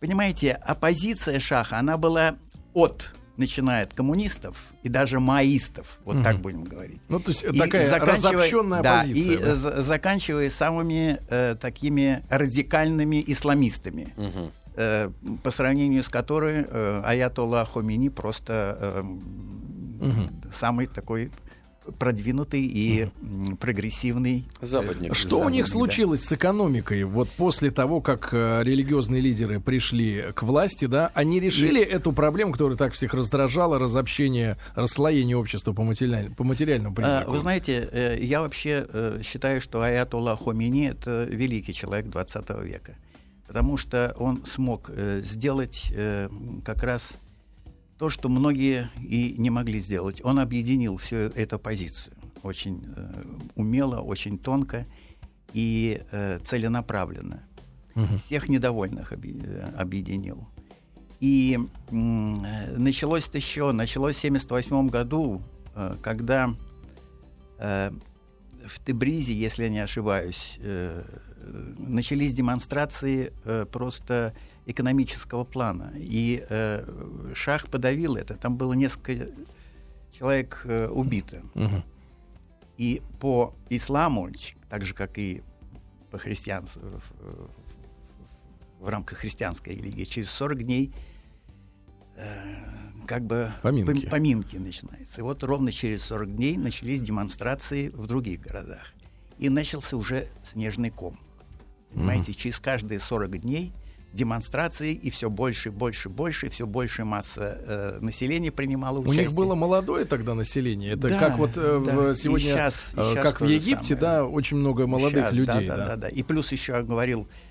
понимаете, 0.00 0.52
оппозиция 0.52 1.40
Шаха, 1.40 1.78
она 1.78 1.96
была 1.96 2.36
от 2.74 3.14
начиная 3.36 3.84
от 3.84 3.94
коммунистов 3.94 4.68
и 4.82 4.88
даже 4.88 5.20
маистов, 5.20 5.98
вот 6.04 6.16
угу. 6.16 6.24
так 6.24 6.40
будем 6.40 6.64
говорить. 6.64 7.00
Ну, 7.08 7.20
то 7.20 7.30
есть 7.30 7.44
и 7.44 7.58
такая 7.58 7.98
разобщенная 8.00 8.82
да, 8.82 9.00
оппозиция. 9.00 9.36
И 9.36 9.38
да? 9.38 9.82
заканчивая 9.82 10.50
самыми 10.50 11.20
э, 11.28 11.54
такими 11.60 12.24
радикальными 12.30 13.22
исламистами, 13.26 14.08
угу. 14.16 14.52
э, 14.76 15.10
по 15.42 15.50
сравнению 15.50 16.02
с 16.02 16.08
которой 16.08 16.64
э, 16.66 17.02
Аятолла 17.04 17.66
Хомини 17.66 18.08
просто 18.08 18.78
э, 18.80 19.00
угу. 19.02 20.28
самый 20.52 20.86
такой 20.86 21.30
продвинутый 21.98 22.62
и 22.62 23.04
угу. 23.04 23.56
прогрессивный 23.56 24.48
э, 24.60 24.66
западник. 24.66 25.14
Что 25.14 25.38
западник, 25.38 25.46
у 25.46 25.50
них 25.50 25.68
случилось 25.68 26.20
да. 26.20 26.26
с 26.26 26.32
экономикой? 26.32 27.04
Вот 27.04 27.28
после 27.30 27.70
того, 27.70 28.00
как 28.00 28.32
э, 28.32 28.62
религиозные 28.62 29.20
лидеры 29.20 29.60
пришли 29.60 30.32
к 30.34 30.42
власти, 30.42 30.86
да, 30.86 31.10
они 31.14 31.40
решили 31.40 31.80
и... 31.80 31.84
эту 31.84 32.12
проблему, 32.12 32.52
которая 32.52 32.76
так 32.76 32.92
всех 32.92 33.14
раздражала, 33.14 33.78
разобщение, 33.78 34.56
расслоение 34.74 35.36
общества 35.36 35.72
по, 35.72 35.82
материаль... 35.82 36.34
по 36.34 36.44
материальному 36.44 36.92
а, 36.92 36.96
признаку? 36.96 37.30
Вы 37.32 37.38
знаете, 37.38 37.88
э, 37.90 38.18
я 38.20 38.40
вообще 38.40 38.86
считаю, 39.22 39.60
что 39.60 39.82
Аятолла 39.82 40.36
Хомини 40.36 40.88
это 40.88 41.24
великий 41.24 41.72
человек 41.72 42.06
20 42.06 42.62
века, 42.62 42.94
потому 43.46 43.76
что 43.76 44.14
он 44.18 44.44
смог 44.44 44.90
сделать 45.22 45.92
как 46.64 46.82
раз 46.82 47.16
то, 47.98 48.10
что 48.10 48.28
многие 48.28 48.90
и 49.00 49.34
не 49.38 49.50
могли 49.50 49.80
сделать. 49.80 50.20
Он 50.24 50.38
объединил 50.38 50.96
всю 50.96 51.16
эту 51.16 51.58
позицию 51.58 52.14
очень 52.46 52.84
э, 52.96 53.22
умело, 53.56 54.00
очень 54.00 54.38
тонко 54.38 54.86
и 55.52 56.02
э, 56.10 56.38
целенаправленно. 56.44 57.42
Угу. 57.94 58.18
Всех 58.26 58.48
недовольных 58.48 59.12
объ, 59.12 59.26
объединил. 59.76 60.46
И 61.20 61.58
э, 61.58 61.94
началось 62.76 63.28
это 63.28 63.38
еще, 63.38 63.72
началось 63.72 64.16
в 64.16 64.24
1978 64.24 64.88
году, 64.88 65.40
э, 65.74 65.96
когда 66.02 66.54
э, 67.58 67.90
в 68.66 68.84
Тебризе, 68.84 69.34
если 69.34 69.64
я 69.64 69.68
не 69.68 69.80
ошибаюсь, 69.80 70.56
э, 70.58 71.02
начались 71.78 72.34
демонстрации 72.34 73.32
э, 73.44 73.66
просто 73.70 74.34
экономического 74.66 75.44
плана. 75.44 75.92
И 75.96 76.44
э, 76.48 77.32
Шах 77.34 77.70
подавил 77.70 78.16
это. 78.16 78.34
Там 78.34 78.56
было 78.56 78.72
несколько 78.72 79.28
человек 80.12 80.60
э, 80.64 80.88
убито. 80.88 81.42
Угу. 81.54 81.82
И 82.78 83.00
по 83.20 83.54
исламу, 83.70 84.28
так 84.68 84.84
же 84.84 84.92
как 84.92 85.18
и 85.18 85.42
по 86.10 86.18
христианству, 86.18 86.82
в, 86.82 88.84
в 88.84 88.88
рамках 88.88 89.18
христианской 89.18 89.76
религии. 89.76 90.04
Через 90.04 90.30
40 90.30 90.64
дней 90.64 90.92
э, 92.16 92.56
как 93.06 93.24
бы 93.24 93.52
поминки. 93.62 94.08
поминки 94.08 94.56
начинаются. 94.56 95.20
И 95.20 95.22
вот 95.22 95.44
ровно 95.44 95.70
через 95.70 96.02
40 96.04 96.34
дней 96.34 96.56
начались 96.56 97.00
демонстрации 97.00 97.88
в 97.90 98.08
других 98.08 98.40
городах. 98.40 98.92
И 99.38 99.48
начался 99.48 99.96
уже 99.96 100.28
снежный 100.50 100.90
ком. 100.90 101.16
Понимаете, 101.92 102.32
mm-hmm. 102.32 102.36
через 102.36 102.58
каждые 102.58 102.98
40 102.98 103.38
дней– 103.38 103.72
демонстрации, 104.12 104.92
и 104.92 105.10
все 105.10 105.28
больше, 105.28 105.70
больше, 105.70 106.08
больше, 106.08 106.48
все 106.48 106.66
больше 106.66 107.04
масса 107.04 107.60
э, 107.66 107.98
населения 108.00 108.50
принимала 108.50 108.98
участие. 108.98 109.26
У 109.26 109.28
них 109.28 109.36
было 109.36 109.54
молодое 109.54 110.04
тогда 110.04 110.34
население. 110.34 110.94
Это 110.94 111.08
да, 111.08 111.18
как 111.18 111.38
вот 111.38 111.50
э, 111.56 111.82
да. 111.84 111.92
в, 111.92 112.14
сегодня, 112.14 112.46
и 112.46 112.52
сейчас, 112.52 112.92
и 112.94 112.96
сейчас 112.96 113.22
как 113.22 113.40
в 113.40 113.46
Египте, 113.46 113.96
самое. 113.96 114.00
да, 114.00 114.24
очень 114.24 114.56
много 114.56 114.86
молодых 114.86 115.26
сейчас, 115.26 115.34
людей. 115.34 115.68
Да, 115.68 115.76
да, 115.76 115.76
да, 115.76 115.86
да, 115.86 115.96
да. 115.96 116.08
И 116.08 116.22
плюс 116.22 116.50
еще 116.52 116.72
я 116.72 116.82
говорил 116.82 117.26
Э, 117.26 117.45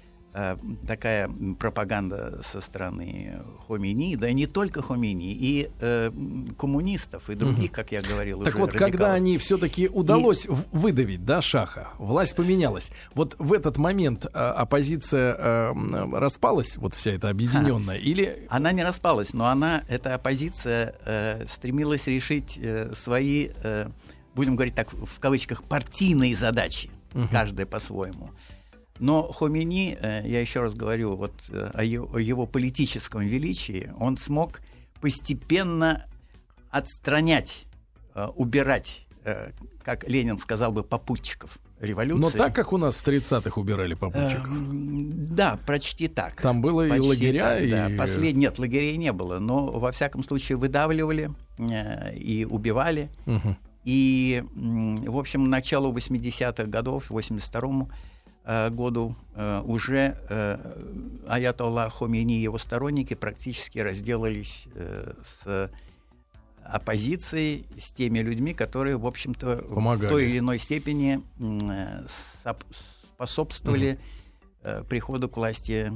такая 0.85 1.29
пропаганда 1.59 2.41
со 2.43 2.61
стороны 2.61 3.41
Хомини, 3.67 4.15
да 4.15 4.29
и 4.29 4.33
не 4.33 4.47
только 4.47 4.81
Хомини, 4.81 5.33
и 5.33 5.69
э, 5.79 6.11
коммунистов, 6.57 7.29
и 7.29 7.35
других, 7.35 7.71
угу. 7.71 7.75
как 7.75 7.91
я 7.91 8.01
говорил, 8.01 8.39
так 8.39 8.49
уже 8.49 8.57
вот, 8.57 8.73
радикалов. 8.73 8.91
когда 8.91 9.13
они 9.13 9.37
все-таки 9.37 9.87
удалось 9.87 10.45
и... 10.45 10.49
выдавить, 10.71 11.25
да, 11.25 11.41
Шаха, 11.41 11.89
власть 11.97 12.35
поменялась. 12.35 12.91
Вот 13.13 13.35
в 13.39 13.53
этот 13.53 13.77
момент 13.77 14.25
э, 14.25 14.29
оппозиция 14.29 15.35
э, 15.37 15.73
распалась, 16.17 16.77
вот 16.77 16.95
вся 16.95 17.11
эта 17.11 17.29
объединенная, 17.29 17.95
а, 17.95 17.99
или... 17.99 18.45
Она 18.49 18.71
не 18.71 18.83
распалась, 18.83 19.33
но 19.33 19.45
она, 19.45 19.83
эта 19.87 20.15
оппозиция, 20.15 20.95
э, 21.05 21.45
стремилась 21.47 22.07
решить 22.07 22.59
э, 22.61 22.93
свои, 22.93 23.49
э, 23.63 23.89
будем 24.35 24.55
говорить 24.55 24.75
так, 24.75 24.91
в 24.91 25.19
кавычках, 25.19 25.63
партийные 25.63 26.35
задачи, 26.35 26.89
угу. 27.13 27.27
каждая 27.31 27.65
по-своему. 27.65 28.31
Но 28.99 29.31
Хомини, 29.31 29.97
э, 29.99 30.21
я 30.25 30.39
еще 30.39 30.61
раз 30.61 30.73
говорю 30.73 31.15
вот 31.15 31.33
э, 31.49 31.71
о 31.73 31.83
его, 31.83 32.45
политическом 32.45 33.25
величии, 33.25 33.91
он 33.99 34.17
смог 34.17 34.61
постепенно 35.01 36.05
отстранять, 36.69 37.65
э, 38.13 38.27
убирать, 38.35 39.05
как 39.83 40.07
Ленин 40.07 40.37
сказал 40.37 40.71
бы, 40.71 40.83
попутчиков 40.83 41.57
революции. 41.79 42.21
Но 42.21 42.29
так, 42.29 42.55
как 42.55 42.71
у 42.71 42.77
нас 42.77 42.95
в 42.95 43.05
30-х 43.05 43.59
убирали 43.59 43.95
попутчиков. 43.95 44.47
Да, 44.47 45.59
почти 45.65 46.07
так. 46.07 46.39
Там 46.41 46.61
было 46.61 46.87
почти 46.87 47.05
и 47.05 47.09
лагеря, 47.09 47.43
так, 47.43 47.61
и... 47.61 47.71
Да. 47.71 47.89
Послед... 47.97 48.35
Нет, 48.35 48.59
лагерей 48.59 48.95
не 48.97 49.11
было, 49.11 49.39
но 49.39 49.65
во 49.71 49.91
всяком 49.91 50.23
случае 50.23 50.57
выдавливали 50.57 51.31
и 51.57 52.47
убивали. 52.49 53.09
Угу. 53.25 53.57
И, 53.83 54.43
в 54.53 55.17
общем, 55.17 55.45
к 55.45 55.47
началу 55.47 55.91
80-х 55.91 56.63
годов, 56.65 57.11
82-му, 57.11 57.89
Э, 57.89 57.91
году 58.69 59.15
э, 59.35 59.61
уже 59.65 60.17
э, 60.29 60.57
Аятолла 61.27 61.89
Хомини 61.89 62.37
и 62.37 62.41
его 62.41 62.57
сторонники 62.57 63.13
практически 63.15 63.79
разделались 63.79 64.67
с 65.23 65.71
оппозицией, 66.63 67.65
с 67.77 67.91
теми 67.91 68.19
людьми, 68.19 68.53
которые, 68.53 68.97
в 68.97 69.05
общем-то, 69.05 69.57
Помогали. 69.69 70.07
в 70.07 70.09
той 70.09 70.25
или 70.25 70.39
иной 70.39 70.59
степени 70.59 71.21
способствовали 73.15 73.99
угу. 74.63 74.85
приходу 74.85 75.29
к 75.29 75.37
власти 75.37 75.91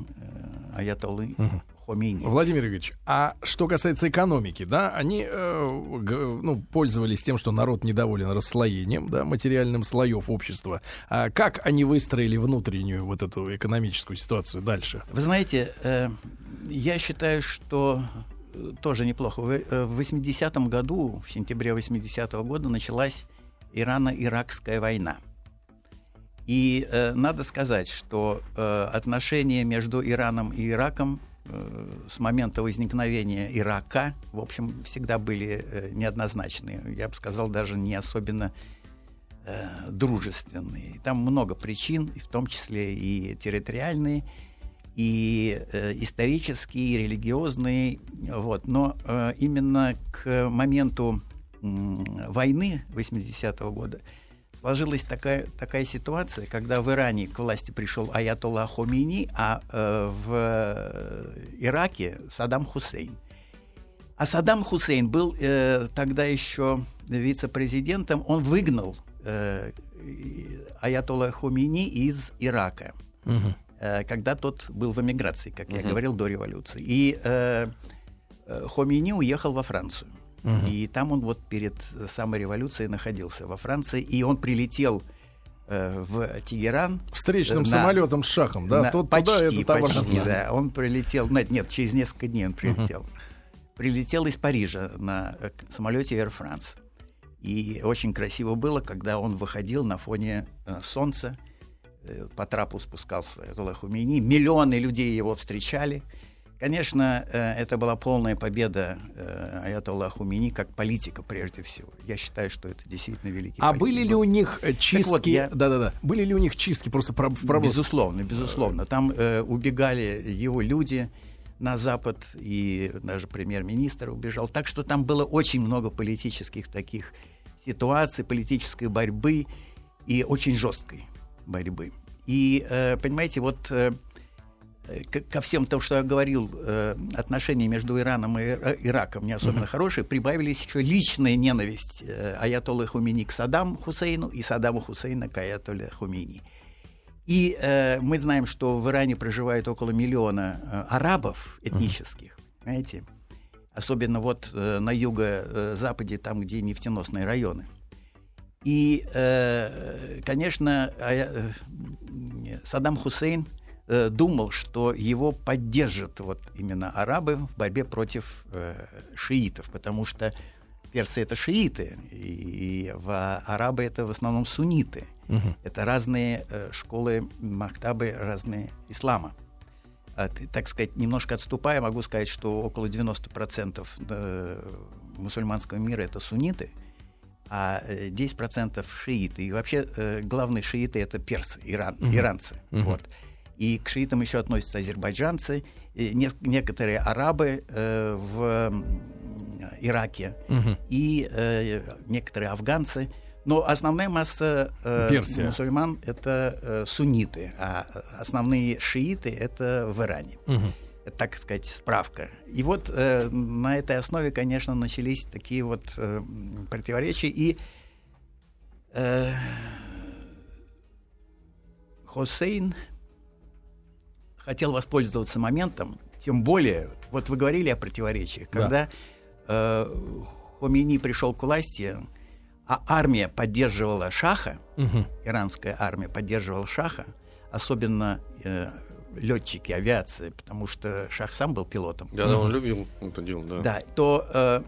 Аятоллы 0.75 1.35
угу. 1.37 1.61
Хомейни. 1.89 2.23
Владимир 2.23 2.59
Игоревич, 2.65 2.93
а 3.07 3.33
что 3.41 3.67
касается 3.67 4.09
экономики, 4.09 4.63
да, 4.63 4.91
они 4.91 5.25
э, 5.27 6.39
ну, 6.43 6.61
пользовались 6.71 7.23
тем, 7.23 7.39
что 7.39 7.51
народ 7.51 7.83
недоволен 7.83 8.29
расслоением, 8.29 9.09
да, 9.09 9.25
материальным 9.25 9.83
слоев 9.83 10.29
общества. 10.29 10.83
А 11.09 11.31
как 11.31 11.65
они 11.65 11.85
выстроили 11.85 12.37
внутреннюю 12.37 13.05
вот 13.05 13.23
эту 13.23 13.55
экономическую 13.55 14.17
ситуацию 14.17 14.61
дальше? 14.61 15.01
Вы 15.11 15.21
знаете, 15.21 15.73
э, 15.81 16.09
я 16.69 16.99
считаю, 16.99 17.41
что 17.41 18.03
э, 18.53 18.73
тоже 18.83 19.07
неплохо. 19.07 19.41
В, 19.41 19.49
э, 19.49 19.85
в 19.85 19.99
80-м 19.99 20.69
году, 20.69 21.23
в 21.25 21.31
сентябре 21.31 21.71
80-го 21.71 22.43
года 22.43 22.69
началась 22.69 23.25
Ирано-Иракская 23.73 24.79
война. 24.79 25.17
И 26.45 26.87
э, 26.87 27.13
надо 27.15 27.43
сказать, 27.43 27.87
что 27.87 28.43
э, 28.55 28.89
отношения 28.93 29.63
между 29.63 30.07
Ираном 30.07 30.51
и 30.51 30.69
Ираком 30.69 31.19
Э, 31.19 31.28
с 32.07 32.19
момента 32.19 32.61
возникновения 32.61 33.49
Ирака, 33.57 34.13
в 34.31 34.39
общем, 34.39 34.83
всегда 34.83 35.19
были 35.19 35.65
э, 35.65 35.89
неоднозначные. 35.91 36.81
Я 36.97 37.09
бы 37.09 37.15
сказал, 37.15 37.49
даже 37.49 37.77
не 37.77 37.95
особенно 37.95 38.51
э, 39.45 39.89
дружественные. 39.91 40.99
Там 41.03 41.17
много 41.17 41.55
причин, 41.55 42.11
в 42.15 42.27
том 42.27 42.47
числе 42.47 42.93
и 42.93 43.35
территориальные, 43.35 44.23
и 44.95 45.61
э, 45.71 45.93
исторические, 46.01 46.87
и 46.87 46.97
религиозные. 46.97 47.99
Вот. 48.27 48.67
Но 48.67 48.97
э, 49.05 49.33
именно 49.37 49.93
к 50.11 50.49
моменту 50.49 51.21
э, 51.61 51.65
войны 52.27 52.83
80-го 52.89 53.71
года 53.71 54.01
сложилась 54.59 55.03
такая, 55.03 55.47
такая 55.57 55.85
ситуация, 55.85 56.45
когда 56.45 56.81
в 56.81 56.91
Иране 56.91 57.27
к 57.27 57.39
власти 57.39 57.71
пришел 57.71 58.09
Аятолла 58.13 58.67
Хомини, 58.67 59.29
а 59.33 59.61
э, 59.71 60.11
в 60.25 60.33
э, 60.33 61.47
Ираке 61.59 62.19
Саддам 62.29 62.65
Хусейн. 62.65 63.15
А 64.17 64.25
Саддам 64.25 64.63
Хусейн 64.63 65.07
был 65.07 65.35
э, 65.39 65.87
тогда 65.95 66.25
еще 66.25 66.83
вице-президентом, 67.07 68.23
он 68.27 68.43
выгнал 68.43 68.97
э, 69.23 69.71
Аятолла 70.81 71.31
Хомини 71.31 71.87
из 71.87 72.31
Ирака, 72.39 72.93
угу. 73.25 73.55
э, 73.79 74.03
когда 74.03 74.35
тот 74.35 74.69
был 74.69 74.91
в 74.91 75.01
эмиграции, 75.01 75.51
как 75.51 75.69
угу. 75.69 75.77
я 75.77 75.83
говорил, 75.83 76.13
до 76.13 76.27
революции. 76.27 76.81
И 76.85 77.19
э, 77.23 77.67
э 78.45 78.67
Хомини 78.67 79.13
уехал 79.13 79.53
во 79.53 79.63
Францию. 79.63 80.09
Угу. 80.43 80.67
И 80.67 80.87
там 80.87 81.11
он 81.11 81.21
вот 81.21 81.39
перед 81.47 81.75
самой 82.09 82.39
революцией 82.39 82.87
находился 82.87 83.47
во 83.47 83.57
Франции, 83.57 84.01
и 84.01 84.23
он 84.23 84.37
прилетел 84.37 85.03
э, 85.67 86.03
в 86.07 86.41
Тегеран. 86.41 87.01
Встречным 87.11 87.63
на, 87.63 87.69
самолетом 87.69 88.23
с 88.23 88.27
Шахом, 88.27 88.67
да? 88.67 88.83
На, 88.83 88.91
Тот 88.91 89.09
почти, 89.09 89.25
туда, 89.63 89.77
это 89.77 89.87
почти, 89.87 90.19
да. 90.19 90.49
Он 90.51 90.69
прилетел, 90.69 91.29
нет, 91.29 91.51
нет, 91.51 91.69
через 91.69 91.93
несколько 91.93 92.27
дней 92.27 92.45
он 92.45 92.53
прилетел. 92.53 93.01
Угу. 93.01 93.09
Прилетел 93.75 94.25
из 94.25 94.35
Парижа 94.35 94.91
на 94.97 95.35
э, 95.39 95.51
самолете 95.75 96.15
Air 96.15 96.31
France. 96.37 96.77
И 97.41 97.81
очень 97.83 98.13
красиво 98.13 98.55
было, 98.55 98.81
когда 98.81 99.17
он 99.17 99.35
выходил 99.37 99.85
на 99.85 99.97
фоне 99.97 100.45
э, 100.65 100.81
солнца, 100.83 101.37
э, 102.03 102.27
по 102.35 102.45
трапу 102.45 102.79
спускался 102.79 103.39
Хумейни. 103.75 104.19
Миллионы 104.19 104.79
людей 104.79 105.15
его 105.15 105.35
встречали. 105.35 106.03
Конечно, 106.59 107.25
э, 107.31 107.53
это 107.53 107.77
была 107.77 107.95
полная 107.95 108.35
победа 108.35 108.99
э, 109.15 109.61
Аятолла 109.63 110.09
Хумини 110.09 110.49
как 110.49 110.69
политика 110.75 111.23
прежде 111.23 111.61
всего. 111.61 111.87
Я 112.05 112.17
считаю, 112.17 112.49
что 112.49 112.67
это 112.67 112.87
действительно 112.87 113.31
великий. 113.31 113.55
А 113.59 113.67
политик. 113.67 113.81
были 113.81 114.03
ли 114.03 114.13
у 114.13 114.25
них 114.25 114.59
э, 114.61 114.73
чистки? 114.73 115.09
Вот, 115.09 115.93
Были 116.01 116.25
ли 116.25 116.35
у 116.35 116.37
них 116.37 116.57
чистки 116.57 116.89
просто 116.89 117.13
про, 117.13 117.29
про... 117.29 117.61
Безусловно, 117.61 118.23
безусловно. 118.23 118.85
Там 118.85 119.11
э, 119.11 119.41
убегали 119.41 120.21
его 120.27 120.59
люди 120.59 121.09
на 121.59 121.77
Запад, 121.77 122.17
и 122.35 122.91
даже 123.03 123.27
премьер-министр 123.27 124.09
убежал. 124.09 124.49
Так 124.49 124.67
что 124.67 124.83
там 124.83 125.05
было 125.05 125.23
очень 125.23 125.61
много 125.61 125.89
политических 125.89 126.67
таких 126.67 127.13
ситуаций, 127.65 128.25
политической 128.25 128.89
борьбы 128.89 129.45
и 130.07 130.23
очень 130.23 130.55
жесткой 130.55 131.05
борьбы. 131.45 131.93
И, 132.27 132.65
э, 132.69 132.97
понимаете, 132.97 133.39
вот... 133.39 133.71
Э, 133.71 133.91
ко 135.29 135.41
всем 135.41 135.65
тому, 135.65 135.81
что 135.81 135.95
я 135.95 136.03
говорил, 136.03 136.49
э, 136.53 136.95
отношения 137.15 137.67
между 137.67 137.99
Ираном 137.99 138.39
и 138.39 138.43
Ираком 138.83 139.25
не 139.25 139.33
особенно 139.33 139.63
uh-huh. 139.63 139.67
хорошие, 139.67 140.03
прибавились 140.03 140.65
еще 140.65 140.81
личная 140.81 141.35
ненависть 141.35 142.03
э, 142.05 142.35
Аятоллы 142.39 142.87
Хумини 142.87 143.23
к 143.23 143.31
Саддаму 143.31 143.77
Хусейну 143.77 144.27
и 144.27 144.41
Саддаму 144.41 144.81
Хусейна 144.81 145.29
к 145.29 145.37
Аятолле 145.37 145.89
Хумини. 145.89 146.41
И 147.25 147.57
э, 147.61 147.99
мы 148.01 148.17
знаем, 148.19 148.45
что 148.45 148.79
в 148.79 148.89
Иране 148.89 149.15
проживает 149.15 149.67
около 149.67 149.91
миллиона 149.91 150.61
э, 150.63 150.85
арабов 150.89 151.59
этнических, 151.61 152.37
uh-huh. 152.37 152.63
знаете, 152.63 153.03
особенно 153.73 154.19
вот 154.19 154.51
э, 154.53 154.79
на 154.79 154.91
юго-западе, 154.91 156.17
там, 156.17 156.41
где 156.41 156.61
нефтеносные 156.61 157.25
районы. 157.25 157.65
И, 158.63 159.05
э, 159.13 160.21
конечно, 160.25 160.93
э, 160.99 161.51
Саддам 162.63 162.97
Хусейн 162.97 163.47
Э, 163.91 164.09
думал, 164.11 164.51
что 164.51 164.93
его 164.93 165.31
поддержат 165.31 166.19
вот 166.19 166.39
именно 166.53 166.91
арабы 166.91 167.37
в 167.37 167.57
борьбе 167.57 167.83
против 167.83 168.45
э, 168.51 168.85
шиитов, 169.15 169.65
потому 169.71 170.05
что 170.05 170.31
персы 170.91 171.23
это 171.23 171.35
шииты, 171.35 171.97
и, 172.11 172.85
и 172.85 172.91
в, 172.93 173.41
арабы 173.47 173.83
это 173.83 174.05
в 174.05 174.11
основном 174.11 174.45
сунниты. 174.45 175.07
Угу. 175.27 175.55
Это 175.63 175.85
разные 175.85 176.45
э, 176.51 176.69
школы, 176.71 177.27
махтабы, 177.39 178.15
разные 178.15 178.69
ислама. 178.89 179.33
А, 180.15 180.29
так 180.53 180.67
сказать, 180.67 180.95
немножко 180.95 181.33
отступая, 181.33 181.81
могу 181.81 182.03
сказать, 182.03 182.27
что 182.27 182.61
около 182.61 182.85
90% 182.85 183.87
э, 184.07 184.71
мусульманского 185.17 185.79
мира 185.79 186.03
это 186.03 186.19
сунниты, 186.19 186.69
а 187.49 187.81
10% 187.89 188.85
шииты. 188.87 189.47
И 189.47 189.51
вообще 189.51 190.21
главные 190.21 190.61
шииты 190.61 191.01
это 191.01 191.17
персы, 191.17 191.59
Иран, 191.63 191.95
угу. 191.95 192.15
иранцы. 192.15 192.61
Угу. 192.69 192.81
Вот. 192.83 193.01
И 193.59 193.77
к 193.77 193.89
шиитам 193.89 194.21
еще 194.21 194.39
относятся 194.39 194.79
азербайджанцы, 194.79 195.63
и 195.93 196.13
не, 196.15 196.29
некоторые 196.41 196.99
арабы 196.99 197.65
э, 197.67 198.15
в 198.15 198.73
Ираке 199.81 200.33
угу. 200.47 200.77
и 200.89 201.27
э, 201.29 201.81
некоторые 202.07 202.49
афганцы. 202.49 203.11
Но 203.43 203.65
основная 203.65 204.07
масса 204.07 204.71
э, 204.83 205.21
мусульман 205.45 205.99
это 206.05 206.59
э, 206.61 206.83
сунниты, 206.87 207.53
а 207.57 207.85
основные 208.17 208.79
шииты 208.79 209.29
это 209.29 209.91
в 209.93 210.01
Иране. 210.03 210.37
Угу. 210.47 210.73
Это, 211.05 211.17
так 211.17 211.37
сказать, 211.37 211.65
справка. 211.65 212.29
И 212.47 212.63
вот 212.63 212.89
э, 212.89 213.27
на 213.29 213.77
этой 213.77 213.97
основе, 213.97 214.31
конечно, 214.31 214.75
начались 214.75 215.25
такие 215.25 215.63
вот 215.63 215.83
э, 215.97 216.21
противоречия. 216.69 217.27
И 217.27 217.57
э, 218.93 219.33
Хусейн 222.05 222.73
хотел 224.49 224.71
воспользоваться 224.71 225.37
моментом, 225.37 225.99
тем 226.17 226.43
более, 226.43 226.89
вот 227.11 227.29
вы 227.29 227.37
говорили 227.37 227.69
о 227.69 227.75
противоречиях, 227.75 228.49
когда 228.49 228.89
да. 229.47 229.85
э, 229.85 229.95
Хомини 230.59 230.97
пришел 230.97 231.35
к 231.35 231.43
власти, 231.43 231.97
а 232.65 232.81
армия 232.87 233.27
поддерживала 233.27 234.09
Шаха, 234.09 234.57
угу. 234.75 235.05
иранская 235.23 235.75
армия 235.77 236.09
поддерживала 236.09 236.65
Шаха, 236.65 237.05
особенно 237.51 238.21
э, 238.43 238.71
летчики, 239.15 239.71
авиации, 239.71 240.31
потому 240.31 240.65
что 240.65 241.05
Шах 241.11 241.31
сам 241.31 241.53
был 241.53 241.65
пилотом. 241.65 242.09
Да, 242.11 242.25
да, 242.27 242.39
он 242.39 242.51
любил 242.51 242.87
это 243.01 243.21
дело, 243.21 243.43
да. 243.43 243.59
Да, 243.61 243.81
то, 243.93 244.25
э, 244.33 244.61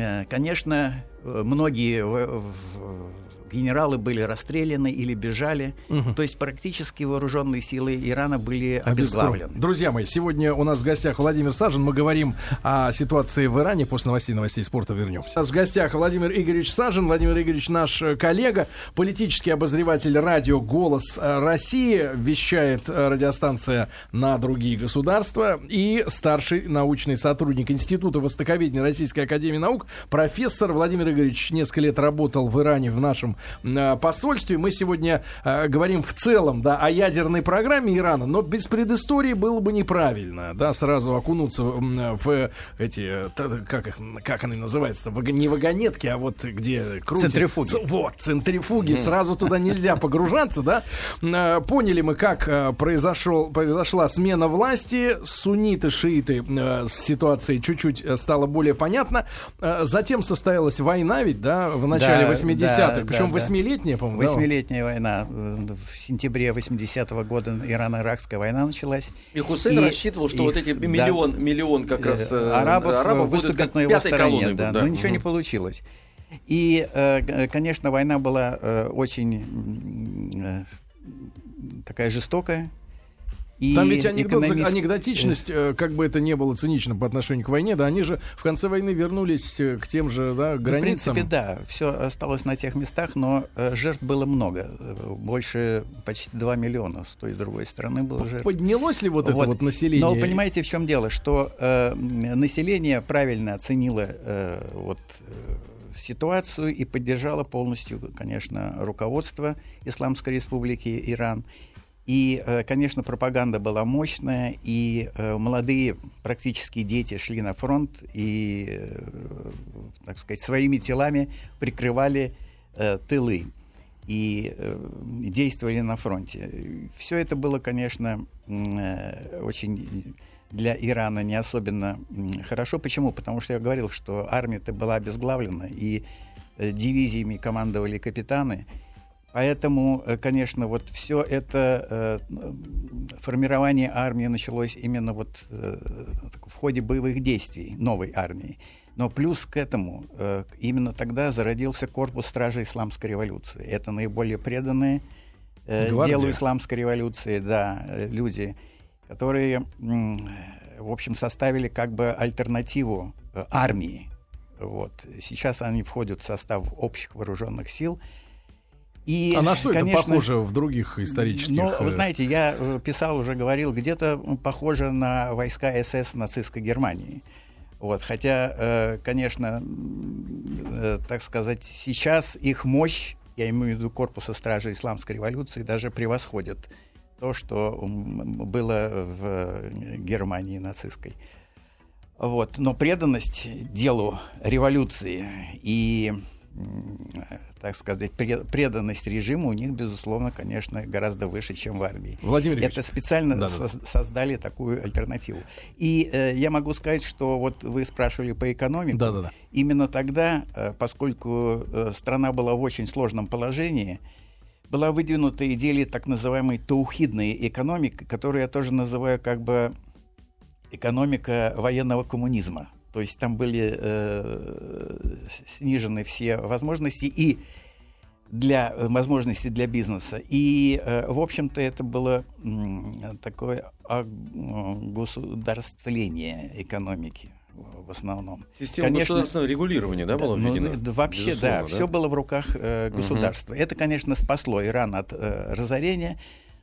э 0.00 0.24
конечно, 0.30 1.04
многие 1.24 2.06
в, 2.06 2.40
в, 2.40 3.10
генералы 3.52 3.98
были 3.98 4.20
расстреляны 4.20 4.90
или 4.90 5.14
бежали. 5.14 5.74
Угу. 5.88 6.14
То 6.14 6.22
есть 6.22 6.38
практически 6.38 7.04
вооруженные 7.04 7.62
силы 7.62 8.00
Ирана 8.02 8.38
были 8.38 8.82
обезглавлены. 8.84 9.52
Друзья 9.54 9.92
мои, 9.92 10.06
сегодня 10.06 10.54
у 10.54 10.64
нас 10.64 10.78
в 10.78 10.84
гостях 10.84 11.18
Владимир 11.18 11.52
Сажин. 11.52 11.82
Мы 11.82 11.92
говорим 11.92 12.34
о 12.62 12.92
ситуации 12.92 13.46
в 13.46 13.58
Иране. 13.60 13.86
После 13.86 14.08
новостей 14.08 14.34
новостей 14.34 14.64
спорта 14.64 14.94
вернемся. 14.94 15.38
У 15.38 15.40
нас 15.40 15.48
в 15.48 15.52
гостях 15.52 15.94
Владимир 15.94 16.30
Игоревич 16.32 16.72
Сажин. 16.72 17.06
Владимир 17.06 17.38
Игоревич 17.38 17.68
наш 17.68 18.02
коллега, 18.18 18.68
политический 18.94 19.50
обозреватель 19.50 20.18
радио 20.18 20.60
«Голос 20.60 21.18
России». 21.20 22.10
Вещает 22.14 22.88
радиостанция 22.88 23.88
на 24.12 24.38
другие 24.38 24.76
государства. 24.76 25.60
И 25.68 26.04
старший 26.08 26.68
научный 26.68 27.16
сотрудник 27.16 27.70
Института 27.70 28.20
Востоковедения 28.20 28.82
Российской 28.82 29.20
Академии 29.20 29.58
Наук, 29.58 29.86
профессор 30.08 30.72
Владимир 30.72 31.10
Игоревич 31.10 31.50
несколько 31.50 31.80
лет 31.80 31.98
работал 31.98 32.48
в 32.48 32.60
Иране 32.60 32.90
в 32.90 33.00
нашем 33.00 33.36
Э, 33.39 33.39
посольстве. 34.00 34.58
Мы 34.58 34.70
сегодня 34.70 35.22
э, 35.44 35.68
говорим 35.68 36.02
в 36.02 36.14
целом 36.14 36.62
да, 36.62 36.76
о 36.76 36.90
ядерной 36.90 37.42
программе 37.42 37.96
Ирана, 37.96 38.26
но 38.26 38.42
без 38.42 38.66
предыстории 38.66 39.32
было 39.32 39.60
бы 39.60 39.72
неправильно, 39.72 40.54
да, 40.54 40.72
сразу 40.72 41.14
окунуться 41.14 41.62
в 41.62 42.50
эти, 42.78 43.24
как, 43.66 43.88
их, 43.88 43.96
как 44.22 44.44
они 44.44 44.56
называются, 44.56 45.10
не 45.10 45.48
вагонетки, 45.48 46.06
а 46.06 46.16
вот 46.16 46.42
где 46.44 47.00
крутят. 47.04 47.30
Центрифуги. 47.32 47.76
Вот, 47.84 48.14
центрифуги, 48.18 48.94
сразу 48.94 49.36
туда 49.36 49.58
нельзя 49.58 49.96
погружаться, 49.96 50.62
да. 50.62 50.82
Э, 51.22 51.60
поняли 51.60 52.00
мы, 52.00 52.14
как 52.14 52.76
произошел, 52.76 53.50
произошла 53.50 54.08
смена 54.08 54.48
власти, 54.48 55.18
сунниты, 55.24 55.90
шииты, 55.90 56.44
с 56.86 56.92
ситуацией 56.92 57.60
чуть-чуть 57.60 58.04
стало 58.18 58.46
более 58.46 58.74
понятно. 58.74 59.26
Затем 59.60 60.22
состоялась 60.22 60.80
война 60.80 61.22
ведь, 61.22 61.40
да, 61.40 61.70
в 61.70 61.86
начале 61.86 62.26
да, 62.26 62.32
80-х, 62.32 62.94
да, 62.94 63.04
причем 63.06 63.29
восьмилетняя, 63.30 63.96
по-моему. 63.96 64.22
Восьмилетняя 64.22 64.80
да? 64.80 64.90
война. 64.90 65.26
В 65.28 65.96
сентябре 66.06 66.48
80-го 66.48 67.24
года 67.24 67.50
Ирано-Иракская 67.50 68.38
война 68.38 68.66
началась. 68.66 69.08
И 69.32 69.40
Хусейн 69.40 69.78
и, 69.78 69.82
рассчитывал, 69.82 70.28
что 70.28 70.38
и, 70.38 70.40
вот 70.40 70.56
эти 70.56 70.70
миллион, 70.70 71.32
да, 71.32 71.38
миллион 71.38 71.86
как 71.86 72.04
раз 72.06 72.30
э, 72.32 72.52
арабов, 72.52 72.94
арабов 72.94 73.30
выступят 73.30 73.74
на 73.74 73.80
его 73.80 73.98
стороне. 73.98 74.54
Да, 74.54 74.72
да. 74.72 74.82
Но 74.82 74.88
ничего 74.88 75.08
угу. 75.08 75.14
не 75.14 75.18
получилось. 75.18 75.82
И, 76.46 76.88
э, 76.92 77.48
конечно, 77.48 77.90
война 77.90 78.18
была 78.18 78.58
э, 78.60 78.88
очень 78.88 80.34
такая 81.84 82.10
жестокая. 82.10 82.70
И 83.60 83.74
Там 83.74 83.90
ведь 83.90 84.06
анекдот, 84.06 84.44
экономист... 84.44 84.68
анекдотичность, 84.68 85.50
э, 85.50 85.74
как 85.76 85.92
бы 85.92 86.06
это 86.06 86.18
не 86.18 86.34
было 86.34 86.54
цинично 86.56 86.96
по 86.96 87.06
отношению 87.06 87.44
к 87.44 87.50
войне, 87.50 87.76
да, 87.76 87.84
они 87.84 88.02
же 88.02 88.18
в 88.36 88.42
конце 88.42 88.68
войны 88.68 88.90
вернулись 88.90 89.60
э, 89.60 89.76
к 89.76 89.86
тем 89.86 90.10
же 90.10 90.34
да, 90.34 90.56
границам. 90.56 91.12
В 91.12 91.16
принципе, 91.16 91.22
да, 91.22 91.58
все 91.68 91.92
осталось 91.92 92.46
на 92.46 92.56
тех 92.56 92.74
местах, 92.74 93.14
но 93.16 93.44
э, 93.56 93.74
жертв 93.76 94.02
было 94.02 94.24
много. 94.24 94.70
Больше 95.10 95.84
почти 96.06 96.30
2 96.32 96.56
миллиона 96.56 97.04
с 97.04 97.14
той 97.16 97.32
и 97.32 97.34
с 97.34 97.36
другой 97.36 97.66
стороны 97.66 98.02
было 98.02 98.26
жертв. 98.26 98.44
Поднялось 98.44 99.02
ли 99.02 99.10
вот, 99.10 99.26
вот. 99.26 99.42
это 99.42 99.48
вот 99.50 99.60
население? 99.60 100.06
Но 100.06 100.14
понимаете, 100.14 100.62
в 100.62 100.66
чем 100.66 100.86
дело? 100.86 101.10
Что 101.10 101.52
э, 101.58 101.94
население 101.94 103.02
правильно 103.02 103.52
оценило 103.52 104.06
э, 104.08 104.70
вот, 104.72 105.00
ситуацию 106.00 106.74
и 106.74 106.84
поддержало 106.84 107.44
полностью, 107.44 108.00
конечно, 108.16 108.74
руководство 108.78 109.56
Исламской 109.84 110.34
Республики 110.34 111.02
Иран. 111.06 111.44
И, 112.10 112.42
э, 112.44 112.64
конечно, 112.64 113.04
пропаганда 113.04 113.60
была 113.60 113.84
мощная, 113.84 114.56
и 114.64 115.10
э, 115.14 115.36
молодые 115.38 115.94
практически 116.24 116.82
дети 116.82 117.18
шли 117.18 117.40
на 117.40 117.54
фронт 117.54 118.02
и, 118.12 118.66
э, 118.68 119.52
так 120.04 120.18
сказать, 120.18 120.40
своими 120.40 120.78
телами 120.78 121.30
прикрывали 121.60 122.34
тылы 123.08 123.46
и 124.06 124.56
действовали 125.20 125.80
на 125.80 125.96
фронте. 125.96 126.88
Все 126.96 127.16
это 127.16 127.36
было, 127.36 127.60
конечно, 127.60 128.26
очень 128.48 130.14
для 130.50 130.76
Ирана 130.80 131.22
не 131.22 131.34
особенно 131.36 131.98
хорошо. 132.48 132.80
Почему? 132.80 133.12
Потому 133.12 133.40
что 133.40 133.52
я 133.52 133.60
говорил, 133.60 133.88
что 133.88 134.26
армия-то 134.28 134.72
была 134.72 134.96
обезглавлена, 134.96 135.66
и 135.68 136.02
дивизиями 136.58 137.36
командовали 137.36 137.98
капитаны– 137.98 138.66
Поэтому, 139.32 140.02
э, 140.06 140.16
конечно, 140.16 140.66
вот 140.66 140.88
все 140.88 141.22
это 141.22 141.86
э, 141.88 142.18
формирование 143.20 143.90
армии 143.92 144.26
началось 144.26 144.76
именно 144.76 145.12
вот 145.12 145.28
э, 145.50 145.76
в 146.46 146.52
ходе 146.54 146.80
боевых 146.80 147.22
действий 147.22 147.76
новой 147.78 148.12
армии. 148.14 148.58
Но 148.96 149.08
плюс 149.08 149.46
к 149.46 149.56
этому 149.56 150.04
именно 150.58 150.92
тогда 150.92 151.32
зародился 151.32 151.86
корпус 151.86 152.26
стражей 152.26 152.64
исламской 152.64 153.10
революции. 153.10 153.62
Это 153.62 153.92
наиболее 153.92 154.36
преданные 154.36 155.00
э, 155.66 155.88
делу 156.06 156.28
исламской 156.28 156.78
революции, 156.78 157.38
да, 157.38 157.86
люди, 158.10 158.56
которые, 159.08 159.62
в 159.78 160.90
общем, 160.90 161.14
составили 161.14 161.68
как 161.68 161.94
бы 161.94 162.10
альтернативу 162.10 163.14
армии. 163.50 164.10
Вот. 164.58 164.92
Сейчас 165.20 165.62
они 165.62 165.82
входят 165.82 166.20
в 166.20 166.24
состав 166.24 166.66
общих 166.76 167.14
вооруженных 167.14 167.70
сил– 167.70 168.00
и, 169.10 169.34
а 169.34 169.42
на 169.42 169.56
что 169.56 169.72
конечно, 169.72 169.98
это 169.98 170.06
похоже 170.06 170.36
в 170.36 170.52
других 170.52 171.00
исторических... 171.00 171.56
Ну, 171.56 171.74
вы 171.80 171.88
э, 171.88 171.90
знаете, 171.90 172.22
я 172.22 172.54
э, 172.56 172.78
писал, 172.82 173.16
уже 173.16 173.34
говорил, 173.34 173.72
где-то 173.72 174.16
похоже 174.40 174.92
на 174.92 175.34
войска 175.34 175.72
СС 175.82 176.14
нацистской 176.14 176.62
Германии. 176.62 177.24
Вот, 177.80 178.02
хотя, 178.02 178.54
э, 178.56 178.98
конечно, 179.02 179.64
так 181.08 181.22
сказать, 181.22 181.64
сейчас 181.64 182.36
их 182.36 182.64
мощь, 182.64 183.16
я 183.36 183.50
имею 183.50 183.74
в 183.74 183.80
виду 183.80 183.90
корпуса 183.90 184.32
стражи 184.32 184.70
исламской 184.70 185.16
революции, 185.16 185.64
даже 185.64 185.90
превосходит 185.90 186.68
то, 187.18 187.32
что 187.32 187.76
было 187.82 188.90
в 188.92 189.96
Германии 189.98 190.58
нацистской. 190.58 191.16
Вот. 192.16 192.58
Но 192.58 192.74
преданность 192.74 193.48
делу 193.72 194.20
революции 194.44 195.26
и 195.54 196.12
так 197.60 197.76
сказать, 197.76 198.12
преданность 198.12 199.06
режиму 199.06 199.48
у 199.48 199.52
них, 199.52 199.70
безусловно, 199.70 200.30
конечно, 200.30 200.82
гораздо 200.84 201.28
выше, 201.28 201.54
чем 201.54 201.78
в 201.78 201.82
армии. 201.82 202.18
Владимир 202.22 202.58
Это 202.58 202.82
специально 202.82 203.36
да, 203.36 203.48
со- 203.48 203.78
да. 203.78 203.86
создали 203.86 204.36
такую 204.36 204.82
альтернативу. 204.82 205.40
И 205.76 206.08
э, 206.12 206.34
я 206.36 206.50
могу 206.50 206.74
сказать, 206.74 207.02
что 207.02 207.38
вот 207.38 207.62
вы 207.62 207.84
спрашивали 207.84 208.32
по 208.32 208.50
экономике. 208.52 208.96
Да, 208.96 209.12
да, 209.12 209.22
да. 209.22 209.32
Именно 209.52 209.88
тогда, 209.88 210.44
э, 210.54 210.72
поскольку 210.78 211.64
э, 211.72 211.92
страна 211.94 212.32
была 212.32 212.54
в 212.54 212.62
очень 212.62 212.86
сложном 212.86 213.26
положении, 213.26 214.00
была 214.70 214.92
выдвинута 214.92 215.52
идея 215.54 215.84
так 215.86 216.06
называемой 216.06 216.58
таухидной 216.58 217.36
экономики, 217.46 218.04
которую 218.04 218.42
я 218.42 218.48
тоже 218.48 218.72
называю 218.72 219.20
как 219.20 219.42
бы 219.42 219.72
экономика 220.70 221.54
военного 221.56 222.04
коммунизма. 222.04 222.68
То 222.92 223.00
есть 223.00 223.18
там 223.18 223.36
были 223.36 223.76
э, 223.76 225.26
снижены 225.46 226.04
все 226.04 226.38
возможности 226.38 227.04
и 227.04 227.38
для 228.30 228.70
э, 228.70 228.88
возможностей 228.88 229.50
для 229.50 229.66
бизнеса. 229.66 230.22
И, 230.28 230.80
э, 230.84 231.10
в 231.10 231.18
общем-то, 231.20 231.60
это 231.60 231.84
было 231.84 232.24
э, 232.42 233.14
такое 233.20 233.70
государствление 233.88 236.50
экономики. 236.62 237.34
в 237.86 237.90
основном. 237.90 238.46
Система 238.58 238.88
конечно, 238.88 239.14
государственного 239.14 239.46
регулирования, 239.46 240.06
да, 240.06 240.16
была 240.16 240.36
ну, 240.36 240.54
введена? 240.54 240.80
Ну, 240.80 240.92
вообще, 240.92 241.34
да, 241.34 241.62
да, 241.62 241.66
все 241.66 241.88
было 241.88 242.08
в 242.08 242.14
руках 242.14 242.54
э, 242.54 242.88
государства. 242.90 243.52
Угу. 243.52 243.60
Это, 243.60 243.74
конечно, 243.74 244.14
спасло 244.14 244.64
Иран 244.64 244.94
от 244.94 245.12
э, 245.12 245.52
разорения, 245.54 246.18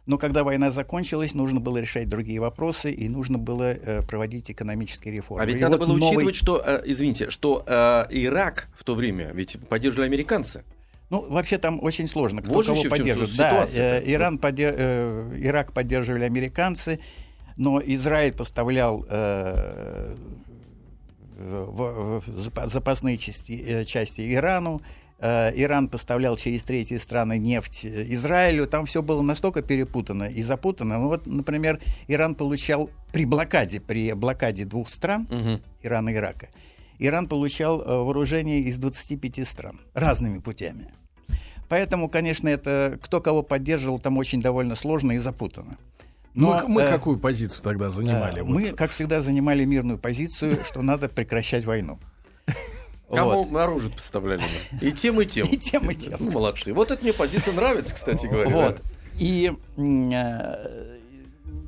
но 0.07 0.17
когда 0.17 0.43
война 0.43 0.71
закончилась, 0.71 1.33
нужно 1.33 1.59
было 1.59 1.77
решать 1.77 2.07
другие 2.07 2.39
вопросы, 2.39 2.91
и 2.91 3.09
нужно 3.09 3.37
было 3.37 3.73
э, 3.73 4.01
проводить 4.01 4.49
экономические 4.49 5.13
реформы. 5.13 5.43
А 5.43 5.45
ведь 5.45 5.57
и 5.57 5.59
надо 5.59 5.77
вот 5.77 5.89
было 5.89 5.97
новый... 5.97 6.15
учитывать, 6.15 6.35
что, 6.35 6.63
э, 6.65 6.81
извините, 6.85 7.29
что 7.29 7.63
э, 7.67 8.05
Ирак 8.09 8.69
в 8.75 8.85
то 8.85 8.95
время 8.95 9.31
ведь 9.33 9.59
поддерживали 9.67 10.07
американцы. 10.07 10.63
Ну, 11.09 11.25
вообще 11.29 11.57
там 11.57 11.83
очень 11.83 12.07
сложно, 12.07 12.41
кто 12.41 12.53
вот 12.53 12.65
кого 12.65 12.83
поддерживает. 12.83 13.35
Да, 13.35 13.67
э, 13.71 14.01
Иран 14.05 14.37
подер... 14.37 14.73
э, 14.77 15.37
Ирак 15.41 15.73
поддерживали 15.73 16.23
американцы, 16.23 16.99
но 17.57 17.81
Израиль 17.83 18.33
поставлял 18.33 19.05
э, 19.09 20.15
в, 21.37 22.21
в 22.25 22.67
запасные 22.67 23.17
части, 23.17 23.61
э, 23.67 23.85
части 23.85 24.33
Ирану, 24.33 24.81
Иран 25.19 25.87
поставлял 25.87 26.37
через 26.37 26.63
третьи 26.63 26.97
страны 26.97 27.39
нефть 27.39 27.85
Израилю, 27.85 28.67
там 28.67 28.85
все 28.85 29.01
было 29.01 29.21
настолько 29.21 29.63
перепутано 29.63 30.25
и 30.25 30.43
запутано. 30.43 30.99
Ну 30.99 31.07
вот, 31.07 31.25
например, 31.25 31.79
Иран 32.07 32.35
получал 32.35 32.91
при 33.11 33.25
блокаде, 33.25 33.79
при 33.79 34.13
блокаде 34.13 34.65
двух 34.65 34.89
стран, 34.89 35.27
угу. 35.31 35.61
Ирана 35.81 36.09
и 36.09 36.13
Ирака, 36.13 36.49
Иран 36.99 37.27
получал 37.27 37.81
э, 37.81 37.85
вооружение 37.85 38.61
из 38.61 38.77
25 38.77 39.47
стран 39.47 39.79
разными 39.93 40.39
путями. 40.39 40.91
Поэтому, 41.69 42.09
конечно, 42.09 42.47
это 42.47 42.97
кто 43.01 43.21
кого 43.21 43.43
поддерживал, 43.43 43.99
там 43.99 44.17
очень 44.17 44.41
довольно 44.41 44.75
сложно 44.75 45.13
и 45.13 45.17
запутано. 45.17 45.77
Но, 46.33 46.61
мы, 46.63 46.67
мы 46.67 46.81
э, 46.83 46.91
какую 46.91 47.19
позицию 47.19 47.61
тогда 47.63 47.89
занимали? 47.89 48.39
Э, 48.39 48.43
вот? 48.43 48.53
Мы, 48.53 48.71
как 48.71 48.91
всегда, 48.91 49.21
занимали 49.21 49.65
мирную 49.65 49.97
позицию, 49.97 50.63
что 50.65 50.81
надо 50.81 51.09
прекращать 51.09 51.65
войну. 51.65 51.99
Кому 53.09 53.43
вот. 53.43 53.59
оружие 53.59 53.91
поставляли? 53.91 54.43
И 54.81 54.91
тем, 54.91 55.21
и 55.21 55.25
тем. 55.25 55.47
И 55.51 55.57
тем, 55.57 55.89
и 55.89 55.95
тем. 55.95 56.17
Ну, 56.19 56.31
молодцы. 56.31 56.73
Вот 56.73 56.91
эта 56.91 57.01
мне 57.03 57.13
позиция 57.13 57.53
нравится, 57.53 57.95
кстати 57.95 58.25
говоря. 58.25 58.49
Вот. 58.49 58.81
И 59.17 59.53
э, 59.77 60.97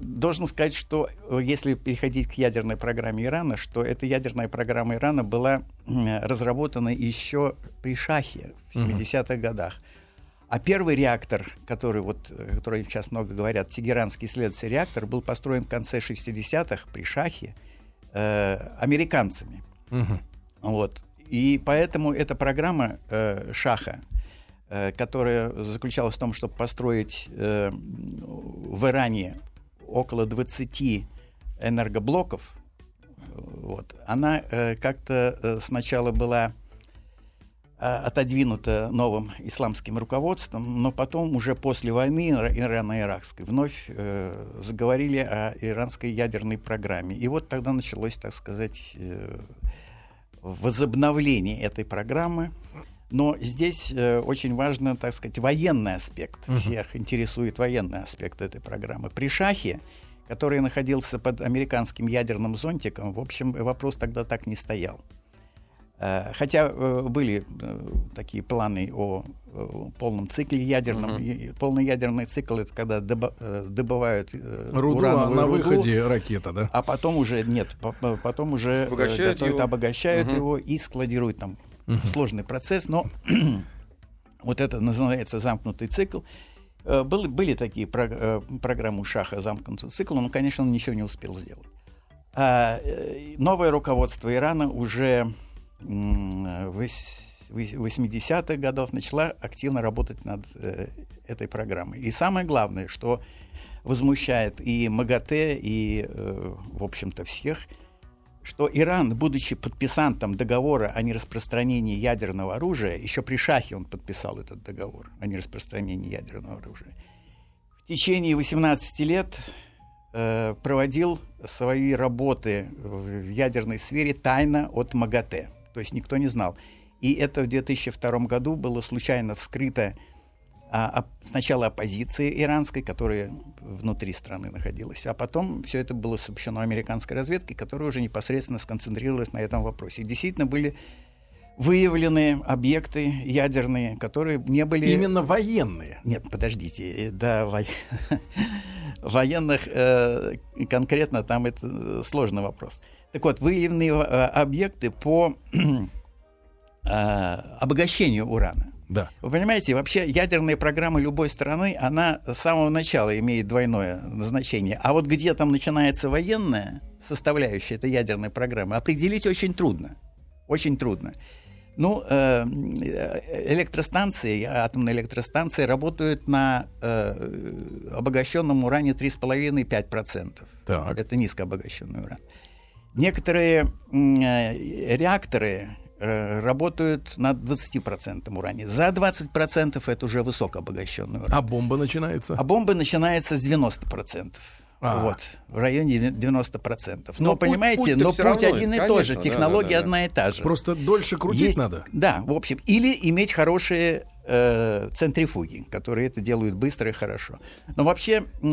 должен 0.01 0.47
сказать, 0.47 0.73
что 0.73 1.09
э, 1.29 1.39
если 1.41 1.75
переходить 1.75 2.27
к 2.27 2.33
ядерной 2.33 2.75
программе 2.75 3.23
Ирана, 3.23 3.55
что 3.55 3.81
эта 3.81 4.05
ядерная 4.05 4.49
программа 4.49 4.95
Ирана 4.95 5.23
была 5.23 5.63
разработана 5.87 6.89
еще 6.89 7.55
при 7.81 7.95
Шахе 7.95 8.51
в 8.73 8.75
70-х 8.75 9.37
годах. 9.37 9.79
А 10.49 10.59
первый 10.59 10.95
реактор, 10.95 11.47
который, 11.67 12.01
вот, 12.01 12.17
э, 12.31 12.55
который 12.55 12.83
сейчас 12.83 13.11
много 13.11 13.33
говорят, 13.33 13.69
Тегеранский 13.69 14.27
исследовательский 14.27 14.69
реактор, 14.69 15.05
был 15.05 15.21
построен 15.21 15.63
в 15.63 15.67
конце 15.67 15.99
60-х 15.99 16.87
при 16.91 17.03
Шахе 17.03 17.55
э, 18.13 18.57
американцами. 18.79 19.63
Угу. 19.91 20.19
Вот. 20.61 21.03
И 21.29 21.61
поэтому 21.63 22.11
эта 22.11 22.35
программа 22.35 22.97
э, 23.09 23.51
Шаха, 23.53 23.99
э, 24.69 24.91
которая 24.91 25.51
заключалась 25.63 26.15
в 26.15 26.19
том, 26.19 26.33
чтобы 26.33 26.55
построить 26.55 27.29
э, 27.31 27.71
в 27.71 28.87
Иране 28.87 29.39
около 29.87 30.25
20 30.25 31.05
энергоблоков, 31.61 32.55
вот, 33.35 33.95
она 34.07 34.41
э, 34.49 34.75
как-то 34.75 35.39
э, 35.41 35.59
сначала 35.61 36.11
была 36.11 36.53
а, 37.81 37.99
отодвинуто 38.07 38.89
новым 38.91 39.31
исламским 39.39 39.97
руководством, 39.97 40.81
но 40.81 40.91
потом 40.91 41.33
уже 41.37 41.55
после 41.55 41.93
войны 41.93 42.31
ирано-иракской 42.31 43.45
вновь 43.45 43.85
э, 43.87 44.61
заговорили 44.61 45.19
о 45.19 45.53
иранской 45.61 46.11
ядерной 46.11 46.57
программе. 46.57 47.15
И 47.15 47.25
вот 47.29 47.47
тогда 47.47 47.71
началось, 47.71 48.15
так 48.15 48.35
сказать, 48.35 48.91
э, 48.95 49.39
возобновление 50.41 51.61
этой 51.61 51.85
программы. 51.85 52.51
Но 53.11 53.35
здесь 53.39 53.91
э, 53.91 54.19
очень 54.19 54.53
важно, 54.53 54.95
так 54.95 55.13
сказать, 55.13 55.39
военный 55.39 55.95
аспект. 55.95 56.47
Угу. 56.47 56.57
Всех 56.57 56.95
интересует 56.95 57.57
военный 57.57 58.03
аспект 58.03 58.41
этой 58.41 58.61
программы. 58.61 59.09
При 59.09 59.27
Шахе, 59.27 59.79
который 60.27 60.59
находился 60.59 61.17
под 61.17 61.41
американским 61.41 62.07
ядерным 62.07 62.55
зонтиком, 62.55 63.13
в 63.13 63.19
общем, 63.19 63.51
вопрос 63.51 63.95
тогда 63.95 64.23
так 64.23 64.45
не 64.45 64.55
стоял. 64.55 65.01
Э, 65.99 66.31
хотя 66.33 66.71
э, 66.71 67.01
были 67.09 67.45
э, 67.61 67.79
такие 68.15 68.41
планы 68.41 68.89
о 68.93 69.23
полном 69.97 70.29
цикле 70.29 70.61
ядерном. 70.61 71.17
Uh-huh. 71.17 71.55
Полный 71.59 71.83
ядерный 71.83 72.25
цикл 72.25 72.57
это 72.57 72.71
когда 72.71 72.99
добывают 72.99 74.29
руду, 74.31 75.03
а 75.05 75.27
на 75.27 75.47
руду, 75.47 75.57
выходе 75.57 76.05
ракета, 76.05 76.53
да? 76.53 76.69
А 76.71 76.83
потом 76.83 77.17
уже 77.17 77.43
нет, 77.43 77.75
потом 77.99 78.53
уже 78.53 78.85
обогащают, 78.85 79.39
готовят, 79.39 79.55
его. 79.55 79.63
обогащают 79.63 80.27
uh-huh. 80.27 80.35
его 80.35 80.57
и 80.57 80.77
складируют 80.77 81.37
там 81.37 81.57
uh-huh. 81.87 82.07
сложный 82.07 82.43
процесс, 82.43 82.87
но 82.87 83.07
вот 84.43 84.61
это 84.61 84.79
называется 84.79 85.39
замкнутый 85.39 85.87
цикл. 85.87 86.21
Были, 86.85 87.27
были 87.27 87.55
такие 87.55 87.87
про, 87.87 88.41
программы 88.61 89.03
Шаха 89.03 89.41
замкнутый 89.41 89.89
цикл, 89.89 90.13
но, 90.13 90.29
конечно, 90.29 90.63
он 90.63 90.71
ничего 90.71 90.95
не 90.95 91.03
успел 91.03 91.37
сделать. 91.39 91.65
А 92.33 92.79
новое 93.37 93.71
руководство 93.71 94.33
Ирана 94.33 94.69
уже 94.69 95.33
80-х 95.81 98.57
годов 98.57 98.93
начала 98.93 99.33
активно 99.41 99.81
работать 99.81 100.23
над 100.25 100.45
э, 100.55 100.87
этой 101.27 101.47
программой. 101.47 101.99
И 101.99 102.11
самое 102.11 102.45
главное, 102.45 102.87
что 102.87 103.21
возмущает 103.83 104.61
и 104.61 104.89
МАГАТЭ, 104.89 105.57
и, 105.61 106.05
э, 106.07 106.55
в 106.73 106.83
общем-то, 106.83 107.23
всех, 107.23 107.67
что 108.43 108.69
Иран, 108.71 109.15
будучи 109.15 109.55
подписантом 109.55 110.35
договора 110.35 110.91
о 110.95 111.01
нераспространении 111.01 111.97
ядерного 111.97 112.55
оружия, 112.55 112.97
еще 112.97 113.21
при 113.21 113.37
Шахе 113.37 113.75
он 113.75 113.85
подписал 113.85 114.39
этот 114.39 114.63
договор 114.63 115.09
о 115.19 115.27
нераспространении 115.27 116.09
ядерного 116.09 116.57
оружия, 116.57 116.93
в 117.83 117.87
течение 117.87 118.35
18 118.35 118.99
лет 118.99 119.39
э, 120.13 120.55
проводил 120.61 121.19
свои 121.45 121.93
работы 121.93 122.69
в 122.77 123.29
ядерной 123.29 123.79
сфере 123.79 124.13
тайно 124.13 124.69
от 124.69 124.93
МАГАТЭ 124.93 125.49
то 125.73 125.79
есть 125.79 125.93
никто 125.93 126.17
не 126.17 126.27
знал. 126.27 126.57
И 127.01 127.13
это 127.13 127.43
в 127.43 127.47
2002 127.47 128.19
году 128.19 128.55
было 128.55 128.81
случайно 128.81 129.35
вскрыто 129.35 129.95
а, 130.71 130.99
а, 130.99 131.05
сначала 131.25 131.67
оппозиции 131.67 132.43
иранской, 132.43 132.83
которая 132.83 133.31
внутри 133.59 134.13
страны 134.13 134.51
находилась, 134.51 135.05
а 135.07 135.13
потом 135.13 135.63
все 135.63 135.79
это 135.79 135.93
было 135.93 136.17
сообщено 136.17 136.59
американской 136.59 137.17
разведкой, 137.17 137.55
которая 137.55 137.89
уже 137.89 138.01
непосредственно 138.01 138.59
сконцентрировалась 138.59 139.33
на 139.33 139.39
этом 139.39 139.63
вопросе. 139.63 140.03
И 140.03 140.05
действительно 140.05 140.45
были 140.45 140.75
выявлены 141.57 142.41
объекты 142.45 143.09
ядерные, 143.25 143.97
которые 143.97 144.41
не 144.47 144.63
были... 144.63 144.85
Именно 144.85 145.23
военные? 145.23 145.99
Нет, 146.03 146.23
подождите, 146.29 147.07
э, 147.07 147.11
да, 147.11 147.45
во... 147.45 147.63
военных 149.01 149.67
э, 149.67 150.35
конкретно 150.69 151.23
там 151.23 151.45
это 151.47 151.59
э, 151.63 152.01
сложный 152.05 152.43
вопрос. 152.43 152.79
Так 153.11 153.23
вот, 153.23 153.39
выявлены 153.39 153.87
э, 153.87 154.25
объекты 154.27 154.91
по 154.91 155.35
э, 156.83 156.89
обогащению 156.89 158.27
урана. 158.27 158.71
Да. 158.87 159.09
Вы 159.21 159.31
понимаете, 159.31 159.75
вообще 159.75 160.07
ядерная 160.07 160.57
программа 160.57 160.99
любой 160.99 161.29
страны, 161.29 161.77
она 161.79 162.21
с 162.27 162.37
самого 162.37 162.69
начала 162.69 163.17
имеет 163.17 163.47
двойное 163.47 163.97
назначение. 164.01 164.79
А 164.81 164.93
вот 164.93 165.05
где 165.05 165.33
там 165.33 165.51
начинается 165.51 166.09
военная 166.09 166.81
составляющая 167.07 167.75
этой 167.75 167.91
ядерной 167.91 168.29
программы, 168.29 168.75
определить 168.75 169.25
очень 169.25 169.53
трудно. 169.53 169.95
Очень 170.47 170.77
трудно. 170.77 171.13
Ну, 171.77 172.03
э, 172.07 172.43
электростанции, 173.47 174.43
атомные 174.43 174.93
электростанции 174.95 175.63
работают 175.63 176.27
на 176.27 176.67
обогащенном 177.91 178.65
уране 178.65 178.91
3,5-5%. 178.91 180.33
Так. 180.65 180.99
Это 180.99 181.15
низкообогащенный 181.15 182.01
уран. 182.01 182.19
Некоторые 182.95 183.67
э, 183.91 184.95
реакторы 184.95 185.77
э, 185.99 186.39
работают 186.41 187.17
на 187.17 187.31
20% 187.31 188.37
уране. 188.37 188.67
За 188.67 188.89
20% 188.89 189.83
это 189.85 190.05
уже 190.05 190.23
высокообогащенный 190.23 191.19
уран. 191.19 191.33
А 191.33 191.41
бомба 191.41 191.77
начинается? 191.77 192.35
А 192.35 192.43
бомба 192.43 192.73
начинается 192.73 193.37
с 193.37 193.47
90%. 193.47 194.35
А. 194.81 195.03
Вот, 195.03 195.17
в 195.49 195.57
районе 195.57 195.97
90%. 195.97 197.15
Но, 197.19 197.31
но 197.31 197.35
понимаете, 197.35 197.81
путь, 197.81 197.95
но 197.97 198.11
путь 198.11 198.19
равно, 198.19 198.47
один 198.47 198.73
и 198.73 198.77
конечно, 198.77 198.87
тот 198.87 199.05
же, 199.05 199.15
технология 199.17 199.75
да, 199.75 199.75
да, 199.75 199.79
да, 199.79 199.83
одна 199.83 200.05
и 200.05 200.09
та 200.09 200.31
же. 200.31 200.41
Просто 200.41 200.73
дольше 200.73 201.17
крутить 201.17 201.41
Есть, 201.41 201.57
надо. 201.57 201.83
Да, 201.91 202.23
в 202.25 202.31
общем. 202.31 202.59
Или 202.65 202.97
иметь 203.09 203.33
хорошие 203.33 204.05
э, 204.25 204.89
центрифуги, 204.95 205.65
которые 205.69 206.07
это 206.07 206.21
делают 206.21 206.55
быстро 206.55 206.89
и 206.89 206.93
хорошо. 206.93 207.39
Но 207.75 207.83
вообще 207.83 208.23
э, 208.41 208.47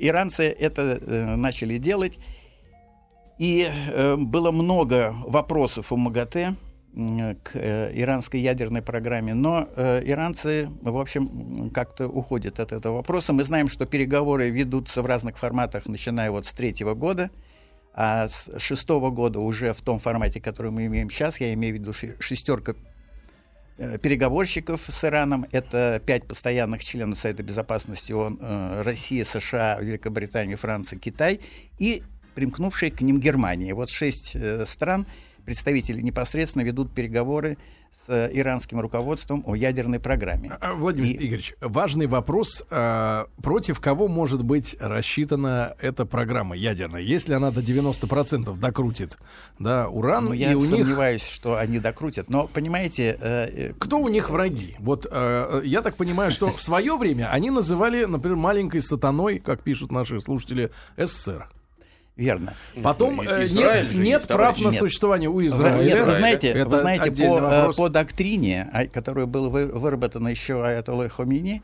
иранцы 0.00 0.48
это 0.48 0.98
э, 1.00 1.36
начали 1.36 1.78
делать. 1.78 2.18
И 3.38 3.70
э, 3.70 4.16
было 4.16 4.50
много 4.50 5.14
вопросов 5.26 5.92
у 5.92 5.96
МАГАТЭ 5.96 6.54
к 7.42 7.50
э, 7.52 7.90
иранской 7.94 8.40
ядерной 8.40 8.80
программе, 8.80 9.34
но 9.34 9.68
э, 9.76 10.00
иранцы, 10.04 10.70
в 10.80 10.96
общем, 10.96 11.70
как-то 11.70 12.08
уходят 12.08 12.58
от 12.58 12.72
этого 12.72 12.96
вопроса. 12.96 13.34
Мы 13.34 13.44
знаем, 13.44 13.68
что 13.68 13.84
переговоры 13.84 14.48
ведутся 14.48 15.02
в 15.02 15.06
разных 15.06 15.36
форматах, 15.36 15.86
начиная 15.86 16.30
вот 16.30 16.46
с 16.46 16.52
третьего 16.52 16.94
года. 16.94 17.30
А 17.92 18.28
с 18.28 18.50
шестого 18.58 19.10
года 19.10 19.40
уже 19.40 19.72
в 19.72 19.80
том 19.82 19.98
формате, 19.98 20.40
который 20.40 20.70
мы 20.70 20.86
имеем 20.86 21.10
сейчас, 21.10 21.40
я 21.40 21.52
имею 21.54 21.76
в 21.76 21.78
виду 21.78 21.92
шестерка 22.18 22.74
э, 23.76 23.98
переговорщиков 23.98 24.82
с 24.88 25.04
Ираном. 25.04 25.46
Это 25.50 26.00
пять 26.04 26.26
постоянных 26.26 26.82
членов 26.82 27.18
Совета 27.18 27.42
Безопасности 27.42 28.12
ООН, 28.12 28.38
э, 28.40 28.82
Россия, 28.82 29.26
США, 29.26 29.78
Великобритания, 29.80 30.56
Франция, 30.56 30.98
Китай 30.98 31.40
и 31.78 32.02
примкнувшие 32.36 32.92
к 32.92 33.00
ним 33.00 33.18
Германия. 33.18 33.74
Вот 33.74 33.88
шесть 33.88 34.32
э, 34.34 34.64
стран, 34.66 35.06
представители 35.44 36.02
непосредственно 36.02 36.62
ведут 36.62 36.94
переговоры 36.94 37.56
с 38.04 38.08
э, 38.08 38.30
иранским 38.32 38.78
руководством 38.80 39.42
о 39.46 39.54
ядерной 39.54 40.00
программе. 40.00 40.52
А, 40.60 40.74
Владимир 40.74 41.08
и... 41.08 41.26
Игоревич, 41.26 41.54
важный 41.60 42.06
вопрос. 42.06 42.62
А, 42.70 43.28
против 43.42 43.80
кого 43.80 44.06
может 44.06 44.44
быть 44.44 44.76
рассчитана 44.78 45.74
эта 45.80 46.04
программа 46.04 46.56
ядерная? 46.56 47.00
Если 47.00 47.32
она 47.32 47.50
до 47.50 47.60
90% 47.60 48.58
докрутит 48.58 49.16
да, 49.58 49.88
уран, 49.88 50.26
ну, 50.26 50.32
и 50.34 50.38
я 50.38 50.56
у 50.56 50.60
сомневаюсь, 50.60 51.22
них... 51.22 51.30
что 51.30 51.56
они 51.56 51.78
докрутят. 51.78 52.28
Но, 52.28 52.46
понимаете... 52.46 53.16
Э, 53.20 53.46
э 53.46 53.72
Кто 53.78 53.98
у 53.98 54.08
них 54.08 54.28
враги? 54.28 54.76
Вот 54.78 55.06
э, 55.10 55.62
я 55.64 55.80
так 55.80 55.96
понимаю, 55.96 56.30
что 56.30 56.52
в 56.52 56.60
свое 56.60 56.96
время 56.98 57.30
они 57.30 57.50
называли, 57.50 58.04
например, 58.04 58.36
маленькой 58.36 58.82
сатаной, 58.82 59.38
как 59.38 59.62
пишут 59.62 59.90
наши 59.90 60.20
слушатели, 60.20 60.70
СССР. 60.98 61.48
Верно. 62.16 62.54
Потом 62.82 63.20
э, 63.20 63.46
нет, 63.50 63.94
нет 63.94 64.26
прав 64.26 64.58
на 64.58 64.72
существование 64.72 65.28
у 65.28 65.44
Израиля. 65.46 65.84
Нет, 65.84 66.06
вы 66.06 66.14
знаете, 66.14 66.48
Это 66.48 66.68
вы 66.68 66.78
знаете 66.78 67.10
по, 67.10 67.38
э, 67.38 67.72
по 67.76 67.88
доктрине, 67.90 68.70
а, 68.72 68.86
которая 68.86 69.26
была 69.26 69.48
выработана 69.48 70.28
еще 70.28 70.64
Аятоллой 70.64 71.10
Хомини, 71.10 71.62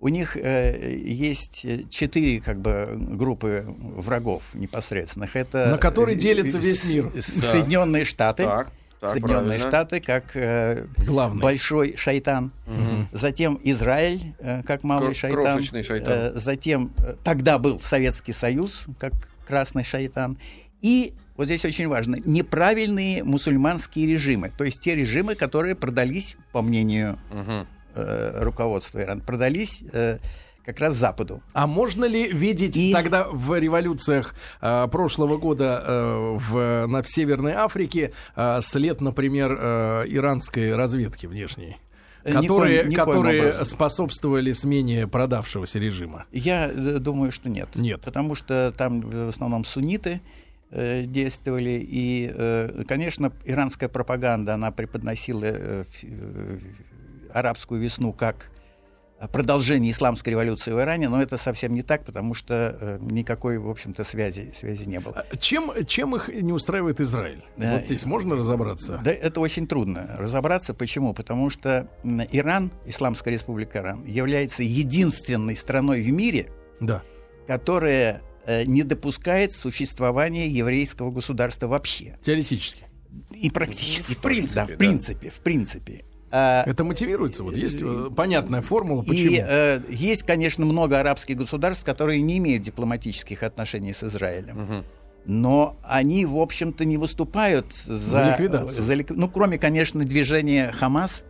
у 0.00 0.08
них 0.08 0.36
э, 0.36 0.96
есть 1.04 1.66
четыре 1.90 2.40
как 2.40 2.60
бы 2.60 2.96
группы 2.96 3.64
врагов 3.66 4.54
непосредственных. 4.54 5.34
Это 5.34 5.70
на 5.70 5.78
которые 5.78 6.16
делится 6.16 6.58
весь 6.58 6.84
мир. 6.84 7.10
Соединенные 7.20 8.04
Штаты. 8.04 8.44
Так. 8.44 8.70
Так, 9.00 9.12
Соединенные 9.12 9.60
правильно. 9.60 9.68
Штаты 9.68 10.00
как 10.00 10.24
э, 10.34 10.86
Главный. 11.06 11.40
большой 11.40 11.96
шайтан, 11.96 12.50
угу. 12.66 13.06
затем 13.12 13.60
Израиль 13.62 14.34
э, 14.40 14.64
как 14.64 14.82
малый 14.82 15.08
Кр- 15.08 15.16
шайтан, 15.16 15.62
шайтан. 15.62 16.12
Э, 16.12 16.32
затем 16.34 16.90
э, 16.98 17.14
тогда 17.22 17.60
был 17.60 17.78
Советский 17.78 18.32
Союз 18.32 18.86
как 18.98 19.12
красный 19.48 19.82
шайтан, 19.82 20.38
и 20.82 21.14
вот 21.36 21.46
здесь 21.46 21.64
очень 21.64 21.88
важно, 21.88 22.18
неправильные 22.24 23.24
мусульманские 23.24 24.06
режимы, 24.06 24.52
то 24.56 24.64
есть 24.64 24.80
те 24.80 24.94
режимы, 24.94 25.34
которые 25.34 25.74
продались, 25.74 26.36
по 26.52 26.62
мнению 26.62 27.18
угу. 27.30 27.66
э, 27.94 28.42
руководства 28.42 29.00
Ирана, 29.00 29.22
продались 29.22 29.82
э, 29.92 30.18
как 30.64 30.80
раз 30.80 30.96
Западу. 30.96 31.40
А 31.54 31.66
можно 31.66 32.04
ли 32.04 32.28
видеть 32.30 32.76
и... 32.76 32.92
тогда 32.92 33.26
в 33.30 33.58
революциях 33.58 34.34
э, 34.60 34.86
прошлого 34.92 35.38
года 35.38 35.82
э, 35.86 36.36
в, 36.38 36.86
на, 36.86 37.02
в 37.02 37.08
Северной 37.08 37.52
Африке 37.52 38.12
э, 38.36 38.60
след, 38.60 39.00
например, 39.00 39.56
э, 39.58 40.04
иранской 40.08 40.76
разведки 40.76 41.26
внешней? 41.26 41.78
Которые, 42.32 42.84
никоим, 42.84 42.94
которые 42.94 43.64
способствовали 43.64 44.52
смене 44.52 45.06
продавшегося 45.06 45.78
режима? 45.78 46.26
Я 46.32 46.68
э, 46.68 46.98
думаю, 46.98 47.32
что 47.32 47.48
нет. 47.48 47.68
Нет. 47.74 48.00
Потому 48.02 48.34
что 48.34 48.72
там 48.76 49.00
в 49.00 49.28
основном 49.28 49.64
сунниты 49.64 50.20
э, 50.70 51.04
действовали. 51.04 51.84
И, 51.86 52.32
э, 52.34 52.84
конечно, 52.86 53.32
иранская 53.44 53.88
пропаганда, 53.88 54.54
она 54.54 54.70
преподносила 54.70 55.44
э, 55.44 55.84
э, 56.02 56.58
арабскую 57.32 57.80
весну 57.80 58.12
как 58.12 58.50
продолжение 59.26 59.90
исламской 59.90 60.30
революции 60.30 60.70
в 60.70 60.78
Иране, 60.78 61.08
но 61.08 61.20
это 61.20 61.38
совсем 61.38 61.74
не 61.74 61.82
так, 61.82 62.04
потому 62.04 62.34
что 62.34 62.76
э, 62.80 62.98
никакой, 63.00 63.58
в 63.58 63.68
общем-то, 63.68 64.04
связи, 64.04 64.52
связи 64.54 64.84
не 64.84 65.00
было. 65.00 65.24
А 65.28 65.36
чем, 65.36 65.72
чем 65.86 66.14
их 66.14 66.28
не 66.28 66.52
устраивает 66.52 67.00
Израиль? 67.00 67.42
Да, 67.56 67.74
вот 67.74 67.84
здесь 67.86 68.06
можно 68.06 68.36
разобраться? 68.36 69.00
Да, 69.02 69.10
это 69.10 69.40
очень 69.40 69.66
трудно 69.66 70.14
разобраться. 70.18 70.72
Почему? 70.72 71.14
Потому 71.14 71.50
что 71.50 71.88
Иран, 72.04 72.70
Исламская 72.86 73.34
республика 73.34 73.78
Иран, 73.78 74.04
является 74.04 74.62
единственной 74.62 75.56
страной 75.56 76.02
в 76.02 76.12
мире, 76.12 76.52
да. 76.78 77.02
которая 77.48 78.22
э, 78.46 78.64
не 78.64 78.84
допускает 78.84 79.50
существования 79.50 80.48
еврейского 80.48 81.10
государства 81.10 81.66
вообще. 81.66 82.18
Теоретически. 82.22 82.84
И 83.32 83.50
практически. 83.50 84.12
В 84.12 84.18
принципе. 84.18 84.54
Да, 84.54 84.66
в 84.66 84.76
принципе, 84.76 85.30
в 85.30 85.40
принципе. 85.40 86.02
А, 86.02 86.17
Это 86.30 86.84
мотивируется. 86.84 87.42
Вот 87.42 87.56
есть 87.56 87.78
э, 87.80 88.10
понятная 88.14 88.60
формула, 88.60 89.02
почему. 89.02 89.30
И 89.30 89.42
э, 89.42 89.80
есть, 89.88 90.24
конечно, 90.24 90.64
много 90.64 91.00
арабских 91.00 91.36
государств, 91.36 91.84
которые 91.84 92.20
не 92.20 92.38
имеют 92.38 92.62
дипломатических 92.62 93.42
отношений 93.42 93.92
с 93.92 94.02
Израилем. 94.02 94.62
Угу. 94.62 94.84
Но 95.24 95.76
они, 95.82 96.24
в 96.26 96.36
общем-то, 96.38 96.84
не 96.84 96.96
выступают 96.96 97.74
за, 97.74 97.98
за 97.98 98.30
ликвидацию. 98.30 98.82
За, 98.82 98.94
ну, 99.10 99.28
кроме, 99.28 99.58
конечно, 99.58 100.04
движения 100.04 100.72
Хамас, 100.72 101.24